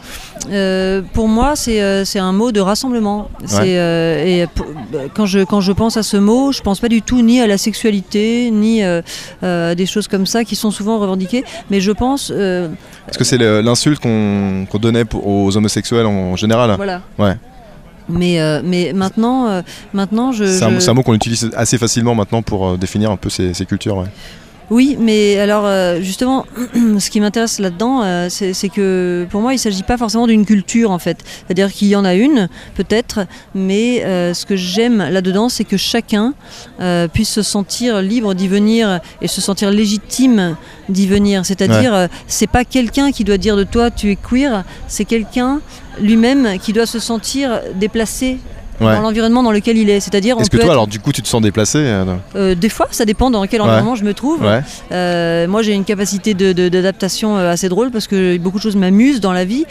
Euh, 0.51 1.03
pour 1.13 1.29
moi, 1.29 1.55
c'est 1.55 1.81
euh, 1.81 2.05
un 2.17 2.33
mot 2.33 2.51
de 2.51 2.59
rassemblement. 2.61 3.29
Ouais. 3.43 3.49
euh, 3.77 4.25
et 4.43 4.47
pour- 4.49 4.67
bah, 4.93 4.99
quand 5.15 5.25
je 5.27 5.41
quand 5.45 5.61
je 5.61 5.71
pense 5.71 5.97
à 5.97 6.03
ce 6.03 6.17
mot, 6.17 6.51
je 6.51 6.61
pense 6.63 6.81
pas 6.81 6.89
du 6.89 7.01
tout 7.01 7.23
ni 7.23 7.41
à 7.41 7.47
la 7.47 7.59
sexualité 7.59 8.51
ni 8.51 8.83
à 8.83 9.75
des 9.77 9.87
choses 9.87 10.09
comme 10.09 10.27
ça 10.27 10.43
qui 10.45 10.57
sont 10.57 10.71
souvent 10.73 10.99
revendiquées, 10.99 11.45
mais 11.71 11.81
je 11.81 11.93
pense 11.93 12.31
Est-ce 12.31 13.19
que 13.19 13.25
c'est 13.25 13.39
l'insulte 13.39 14.01
qu'on 14.01 14.67
donnait 14.81 15.05
aux 15.13 15.57
homosexuels 15.57 16.07
en 16.07 16.35
général 16.37 16.75
voilà. 16.77 17.03
Ouais. 17.19 17.37
Mais 18.09 18.41
euh, 18.41 18.61
mais 18.65 18.93
maintenant 18.93 19.47
euh, 19.49 19.63
maintenant 19.93 20.33
je, 20.33 20.45
C'est 20.45 20.65
un, 20.65 20.71
je- 20.75 20.79
c'est 20.81 20.91
un 20.91 20.95
mot 20.95 21.03
qu'on 21.03 21.15
utilise 21.15 21.51
assez 21.57 21.79
facilement 21.79 22.15
maintenant 22.15 22.43
pour 22.43 22.67
euh, 22.69 22.77
définir 22.77 23.11
un 23.11 23.17
peu 23.17 23.31
ces, 23.31 23.55
ces 23.55 23.65
cultures. 23.67 23.97
ouais. 23.99 24.07
Oui, 24.73 24.97
mais 24.99 25.39
alors 25.39 25.67
euh, 25.67 26.01
justement, 26.01 26.47
ce 26.99 27.11
qui 27.11 27.21
m'intéresse 27.21 27.59
là-dedans, 27.59 28.01
euh, 28.05 28.29
c'est 28.31 28.71
que 28.71 29.27
pour 29.29 29.43
moi, 29.43 29.53
il 29.53 29.57
ne 29.57 29.61
s'agit 29.61 29.83
pas 29.83 29.99
forcément 29.99 30.27
d'une 30.27 30.47
culture 30.47 30.91
en 30.91 30.99
fait. 30.99 31.19
C'est-à-dire 31.45 31.71
qu'il 31.71 31.89
y 31.89 31.95
en 31.95 32.07
a 32.07 32.15
une, 32.15 32.49
peut-être, 32.75 33.27
mais 33.55 34.03
euh, 34.03 34.33
ce 34.33 34.47
que 34.47 34.57
j'aime 34.57 35.07
là-dedans, 35.11 35.51
c'est 35.51 35.65
que 35.65 35.77
chacun 35.77 36.33
puisse 37.13 37.29
se 37.29 37.43
sentir 37.43 38.01
libre 38.01 38.33
d'y 38.33 38.49
venir 38.49 39.01
et 39.21 39.29
se 39.29 39.43
sentir 39.43 39.71
légitime 39.71 40.57
d'y 40.89 41.07
venir. 41.07 41.45
C'est-à-dire, 41.45 42.09
c'est 42.27 42.47
pas 42.47 42.65
quelqu'un 42.65 43.13
qui 43.13 43.25
doit 43.25 43.37
dire 43.37 43.57
de 43.57 43.65
toi 43.65 43.91
tu 43.91 44.11
es 44.11 44.17
queer, 44.17 44.65
c'est 44.89 45.05
quelqu'un 45.05 45.61
lui-même 46.01 46.59
qui 46.59 46.73
doit 46.73 46.87
se 46.87 46.99
sentir 46.99 47.61
déplacé. 47.75 48.39
Ouais. 48.83 48.95
Dans 48.95 49.01
l'environnement 49.03 49.43
dans 49.43 49.53
lequel 49.53 49.79
il 49.79 49.89
est, 49.91 50.01
c'est-à-dire 50.01 50.37
Est-ce 50.41 50.51
que 50.51 50.57
toi, 50.57 50.65
être- 50.67 50.71
alors 50.73 50.87
du 50.87 50.99
coup, 50.99 51.13
tu 51.13 51.23
te 51.23 51.29
sens 51.29 51.41
déplacé 51.41 51.79
euh, 51.79 52.05
euh, 52.37 52.55
des 52.55 52.69
fois, 52.69 52.89
ça 52.91 53.05
dépend 53.05 53.31
dans 53.31 53.47
quel 53.47 53.61
Ouais. 53.61 53.67
environnement 53.69 53.95
je 53.95 54.05
me 54.05 54.13
trouve. 54.15 54.43
Ouais. 54.43 54.61
Euh, 54.93 55.47
moi, 55.47 55.63
j'ai 55.63 55.73
une 55.73 55.85
capacité 55.85 56.35
de- 56.35 56.53
de- 56.53 56.69
d'adaptation 56.69 57.37
euh, 57.37 57.51
assez 57.53 57.69
drôle 57.69 57.91
parce 57.91 58.07
que 58.07 58.37
beaucoup 58.39 58.59
de 58.59 58.63
choses 58.63 58.77
m'amusent 58.77 59.21
dans 59.21 59.33
la 59.33 59.45
vie. 59.45 59.65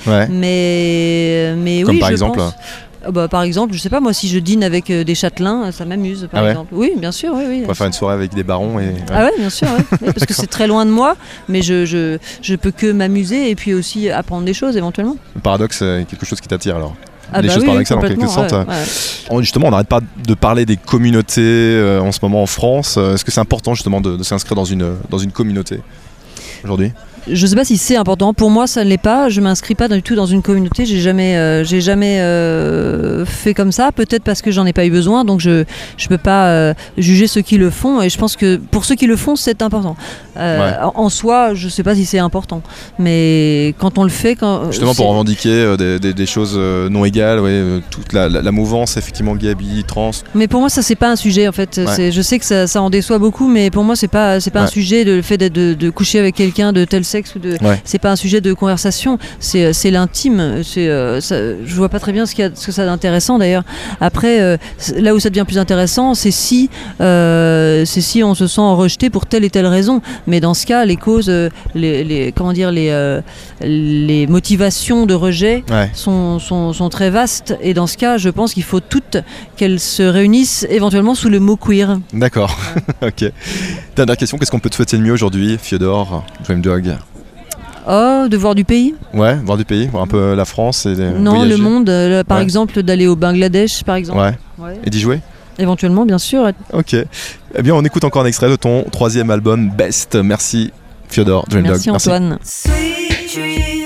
Mais, 0.52 1.54
mais 1.58 1.82
Comme 1.84 1.96
oui, 1.96 2.00
par 2.00 2.10
je 2.10 2.14
exemple 2.14 2.38
pense- 2.40 2.56
Ah 3.04 3.10
bah, 3.10 3.28
par 3.28 3.42
exemple, 3.42 3.74
je 3.74 3.80
sais 3.80 3.90
pas, 3.90 4.00
moi, 4.00 4.14
si 4.14 4.28
je 4.28 4.38
dîne 4.38 4.64
avec 4.64 4.92
euh, 4.92 5.04
des 5.04 5.16
châtelains, 5.16 5.72
ça 5.72 5.86
m'amuse, 5.86 6.28
par 6.32 6.40
Ah 6.40 6.44
ouais 6.44 6.50
exemple. 6.52 6.70
Oui, 6.76 6.92
bien 6.98 7.12
sûr, 7.12 7.32
oui, 7.34 7.46
oui. 7.50 7.62
On 7.66 7.68
va 7.68 7.74
faire 7.74 7.88
une 7.88 7.94
soirée 7.94 8.14
avec 8.14 8.32
des 8.36 8.44
barons 8.44 8.80
et. 8.80 8.84
ouais. 8.90 8.96
Ah 9.12 9.24
ouais, 9.26 9.32
bien 9.40 9.50
sûr, 9.50 9.68
ouais. 9.70 9.84
Oui, 10.04 10.12
parce 10.14 10.26
que 10.28 10.36
c'est 10.36 10.46
très 10.46 10.68
loin 10.68 10.86
de 10.86 10.92
moi, 10.92 11.16
mais 11.50 11.64
je, 11.64 11.86
je, 11.86 12.20
je 12.44 12.56
peux 12.56 12.70
que 12.70 12.92
m'amuser 12.92 13.50
et 13.50 13.56
puis 13.56 13.74
aussi 13.74 14.12
apprendre 14.12 14.46
des 14.46 14.54
choses 14.54 14.78
éventuellement. 14.78 15.18
Le 15.34 15.42
paradoxe, 15.42 15.78
c'est 15.80 16.06
quelque 16.08 16.28
chose 16.28 16.40
qui 16.40 16.48
t'attire 16.48 16.76
alors. 16.76 16.94
Ah 17.34 17.42
Les 17.42 17.48
bah 17.48 17.54
choses 17.54 17.64
oui, 17.64 17.68
paradoxales, 17.68 17.98
en 17.98 18.02
quelque 18.02 18.28
sorte, 18.28 18.52
ouais, 18.52 19.42
Justement, 19.42 19.68
on 19.68 19.72
n'arrête 19.72 19.88
pas 19.88 20.02
de 20.02 20.34
parler 20.34 20.66
des 20.66 20.78
communautés 20.78 21.42
euh, 21.42 22.02
en 22.02 22.12
ce 22.12 22.20
moment 22.22 22.44
en 22.44 22.48
France. 22.48 22.96
Euh, 22.98 23.16
Est-ce 23.16 23.24
que 23.24 23.32
c'est 23.32 23.40
important 23.40 23.74
justement 23.74 24.02
de, 24.02 24.18
de 24.18 24.24
s'inscrire 24.24 24.56
dans 24.56 24.66
une, 24.66 24.96
dans 25.10 25.18
une 25.18 25.32
communauté 25.32 25.80
aujourd'hui? 26.64 26.92
Je 27.30 27.46
sais 27.46 27.56
pas 27.56 27.66
si 27.66 27.78
c'est 27.78 27.96
important. 27.96 28.34
Pour 28.34 28.50
moi, 28.50 28.66
ça 28.68 28.84
ne 28.84 28.90
l'est 28.90 28.98
pas. 28.98 29.30
Je 29.30 29.42
m'inscris 29.42 29.76
pas 29.76 29.88
du 29.88 30.02
tout 30.02 30.16
dans 30.16 30.26
une 30.26 30.42
communauté. 30.42 30.86
J'ai 30.86 31.00
jamais, 31.00 31.36
euh, 31.38 31.64
j'ai 31.64 31.82
jamais 31.82 32.20
euh, 32.20 33.26
fait 33.26 33.54
comme 33.54 33.72
ça. 33.72 33.92
Peut-être 33.92 34.24
parce 34.24 34.42
que 34.42 34.52
j'en 34.52 34.66
ai 34.66 34.74
pas 34.74 34.86
eu 34.86 34.92
besoin. 34.92 35.24
Donc 35.26 35.40
je, 35.40 35.64
je 35.98 36.08
peux 36.08 36.18
pas 36.18 36.48
euh, 36.48 36.74
juger 36.98 37.28
ceux 37.28 37.42
qui 37.42 37.58
le 37.58 37.70
font. 37.70 38.02
Et 38.02 38.10
je 38.10 38.18
pense 38.18 38.36
que 38.36 38.58
pour 38.58 38.86
ceux 38.86 38.96
qui 38.96 39.06
le 39.08 39.16
font, 39.16 39.36
c'est 39.36 39.62
important. 39.62 39.96
Ouais. 40.36 40.72
en, 40.96 41.10
soi, 41.10 41.54
je 41.54 41.68
sais 41.68 41.84
pas 41.84 41.94
si 41.96 42.06
c'est 42.06 42.20
important. 42.20 42.62
Mais 43.00 43.76
quand 43.80 43.98
on 43.98 44.04
le 44.04 44.10
fait, 44.10 44.36
quand 44.36 44.72
Justement 44.72 44.96
pour 44.96 45.08
revendiquer 45.10 45.76
des, 45.78 46.00
des- 46.00 46.14
des 46.14 46.26
choses 46.26 46.58
non 46.58 47.04
égales, 47.06 47.40
ouais, 47.40 47.82
toute 47.90 48.14
la, 48.14 48.30
la- 48.30 48.42
la 48.42 48.52
mouvance 48.52 48.98
effectivement 48.98 49.36
gay, 49.36 49.56
bi, 49.56 49.84
trans. 49.86 50.12
Mais 50.36 50.48
pour 50.48 50.60
moi, 50.62 50.70
ça 50.70 50.82
c'est 50.82 50.96
pas 50.96 51.12
un 51.12 51.16
sujet 51.16 51.48
en 51.48 51.52
fait. 51.52 51.80
Ouais. 51.86 52.12
Je 52.12 52.22
sais 52.22 52.40
que 52.40 52.46
ça, 52.46 52.68
ça 52.68 52.82
en 52.82 52.90
déçoit 52.90 53.20
beaucoup, 53.20 53.48
mais 53.48 53.70
pour 53.70 53.84
moi, 53.84 53.96
c'est 53.96 54.08
pas 54.08 54.40
c'est 54.40 54.52
pas 54.52 54.62
un 54.62 54.68
sujet 54.68 55.06
de 55.06 55.12
le 55.12 55.22
fait 55.22 55.38
de, 55.38 55.74
de 55.74 55.90
coucher 55.90 56.20
avec 56.20 56.36
quelqu'un 56.36 56.72
de 56.74 56.86
tel 56.86 57.04
sexe 57.12 57.36
ou 57.36 57.40
de. 57.40 57.52
Ouais. 57.62 57.80
C'est 57.84 58.00
pas 58.00 58.12
un 58.12 58.16
sujet 58.16 58.42
de 58.42 58.54
conversation. 58.54 59.18
C'est 59.40 59.74
c'est 59.74 59.92
l'intime. 59.92 60.64
C'est 60.64 60.88
euh, 60.88 61.20
je 61.22 61.76
vois 61.76 61.90
pas 61.90 62.00
très 62.00 62.12
bien 62.12 62.26
ce, 62.26 62.34
qu'il 62.36 62.44
y 62.46 62.48
a, 62.48 62.52
ce 62.54 62.66
que 62.68 62.72
ça 62.72 62.84
a 62.84 62.86
d'intéressant 62.86 63.38
d'ailleurs. 63.38 63.64
Après, 64.00 64.42
euh, 64.42 64.58
là 64.98 65.14
où 65.14 65.20
ça 65.20 65.30
devient 65.30 65.46
plus 65.46 65.58
intéressant, 65.58 66.14
c'est 66.16 66.32
si 66.32 66.70
euh, 67.02 67.86
c'est 67.86 68.02
si 68.02 68.24
on 68.24 68.34
se 68.36 68.48
sent 68.48 68.62
rejeté 68.62 69.10
pour 69.10 69.26
telle 69.26 69.44
et 69.44 69.50
telle 69.50 69.68
raison. 69.68 70.02
Mais 70.28 70.40
dans 70.40 70.54
ce 70.54 70.66
cas, 70.66 70.86
les 70.86 70.98
causes, 70.98 71.30
euh, 71.30 71.50
les, 71.76 72.04
les 72.04 72.32
comment 72.32 72.54
dire, 72.54 72.72
les 72.72 72.90
euh, 72.92 73.22
les 73.62 74.28
motivations 74.28 75.06
de 75.06 75.14
rejet 75.14 75.64
Ouais. 75.70 75.90
sont, 75.94 76.40
sont, 76.40 76.74
sont 76.74 76.90
très 76.90 77.10
vastes 77.10 77.56
et 77.62 77.74
dans 77.74 77.88
ce 77.88 77.98
cas 77.98 78.18
je 78.18 78.30
pense 78.30 78.54
qu'il 78.54 78.64
faut 78.64 78.80
toutes 78.80 79.18
qu'elles 79.58 79.80
se 79.80 80.04
réunissent 80.04 80.66
éventuellement 80.70 81.16
sous 81.16 81.30
le 81.30 81.40
mot 81.40 81.56
queer. 81.56 82.00
D'accord. 82.14 82.58
ok. 83.02 83.32
Dernière 83.96 84.18
question, 84.18 84.38
qu'est-ce 84.38 84.52
qu'on 84.52 84.60
peut 84.60 84.70
te 84.70 84.76
souhaiter 84.76 84.98
de 84.98 85.04
mieux 85.04 85.14
aujourd'hui, 85.14 85.58
Fyodor, 85.62 86.24
Dream 86.44 86.62
Dog? 86.62 86.96
Oh, 87.88 88.28
de 88.30 88.38
voir 88.38 88.54
du 88.56 88.64
pays 88.64 88.94
Ouais, 89.14 89.36
voir 89.44 89.58
du 89.58 89.66
pays, 89.66 89.88
voir 89.88 90.04
un 90.04 90.08
peu 90.08 90.36
la 90.36 90.46
France 90.46 90.86
et 90.86 90.94
les- 90.96 91.10
Non, 91.12 91.36
voyager. 91.36 91.58
le 91.58 91.64
monde, 91.64 91.90
euh, 91.90 92.24
par 92.24 92.38
Ouais. 92.38 92.44
exemple 92.44 92.82
d'aller 92.84 93.08
au 93.08 93.16
Bangladesh 93.16 93.84
par 93.84 93.96
exemple. 93.96 94.20
Ouais. 94.20 94.38
Ouais. 94.60 94.80
Et 94.86 94.90
d'y 94.90 95.00
jouer 95.00 95.20
Éventuellement 95.60 96.06
bien 96.06 96.18
sûr. 96.18 96.50
Ok. 96.74 96.94
Eh 96.94 97.62
bien, 97.62 97.76
on 97.76 97.84
écoute 97.84 98.04
encore 98.04 98.22
un 98.24 98.26
extrait 98.26 98.50
de 98.50 98.56
ton 98.56 98.84
troisième 98.92 99.30
album, 99.32 99.70
Best. 99.70 100.16
Merci, 100.16 100.72
Fyodor, 101.10 101.46
Dream 101.50 101.64
Merci 101.64 101.88
Dog. 101.88 101.96
Antoine. 101.96 102.38
Sweet 102.44 103.81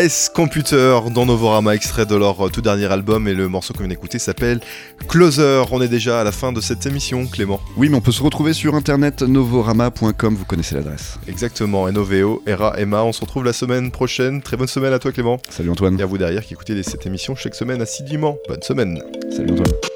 God 0.00 0.06
Bless 0.06 0.30
Computer 0.30 0.98
dans 1.12 1.26
Novorama, 1.26 1.74
extrait 1.74 2.06
de 2.06 2.14
leur 2.14 2.46
euh, 2.46 2.48
tout 2.48 2.62
dernier 2.62 2.86
album 2.86 3.28
et 3.28 3.34
le 3.34 3.48
morceau 3.48 3.74
qu'on 3.74 3.80
vient 3.80 3.88
d'écouter 3.88 4.18
s'appelle 4.18 4.60
Closer. 5.08 5.64
On 5.70 5.82
est 5.82 5.88
déjà 5.88 6.22
à 6.22 6.24
la 6.24 6.32
fin 6.32 6.52
de 6.52 6.60
cette 6.62 6.86
émission, 6.86 7.26
Clément. 7.26 7.60
Oui, 7.76 7.90
mais 7.90 7.96
on 7.96 8.00
peut 8.00 8.10
se 8.10 8.22
retrouver 8.22 8.54
sur 8.54 8.74
internet 8.74 9.20
novorama.com, 9.20 10.34
vous 10.34 10.44
connaissez 10.46 10.74
l'adresse. 10.74 11.18
Exactement, 11.28 11.90
NOVO, 11.92 12.42
ERA, 12.46 12.80
Emma. 12.80 13.02
On 13.02 13.12
se 13.12 13.20
retrouve 13.20 13.44
la 13.44 13.52
semaine 13.52 13.90
prochaine. 13.90 14.40
Très 14.40 14.56
bonne 14.56 14.68
semaine 14.68 14.94
à 14.94 14.98
toi, 14.98 15.12
Clément. 15.12 15.38
Salut 15.50 15.68
Antoine. 15.68 16.00
Et 16.00 16.02
à 16.02 16.06
vous 16.06 16.16
derrière 16.16 16.46
qui 16.46 16.54
écoutez 16.54 16.82
cette 16.82 17.04
émission 17.04 17.36
chaque 17.36 17.54
semaine 17.54 17.82
assidûment. 17.82 18.38
Bonne 18.48 18.62
semaine. 18.62 19.02
Salut 19.30 19.52
Antoine. 19.52 19.89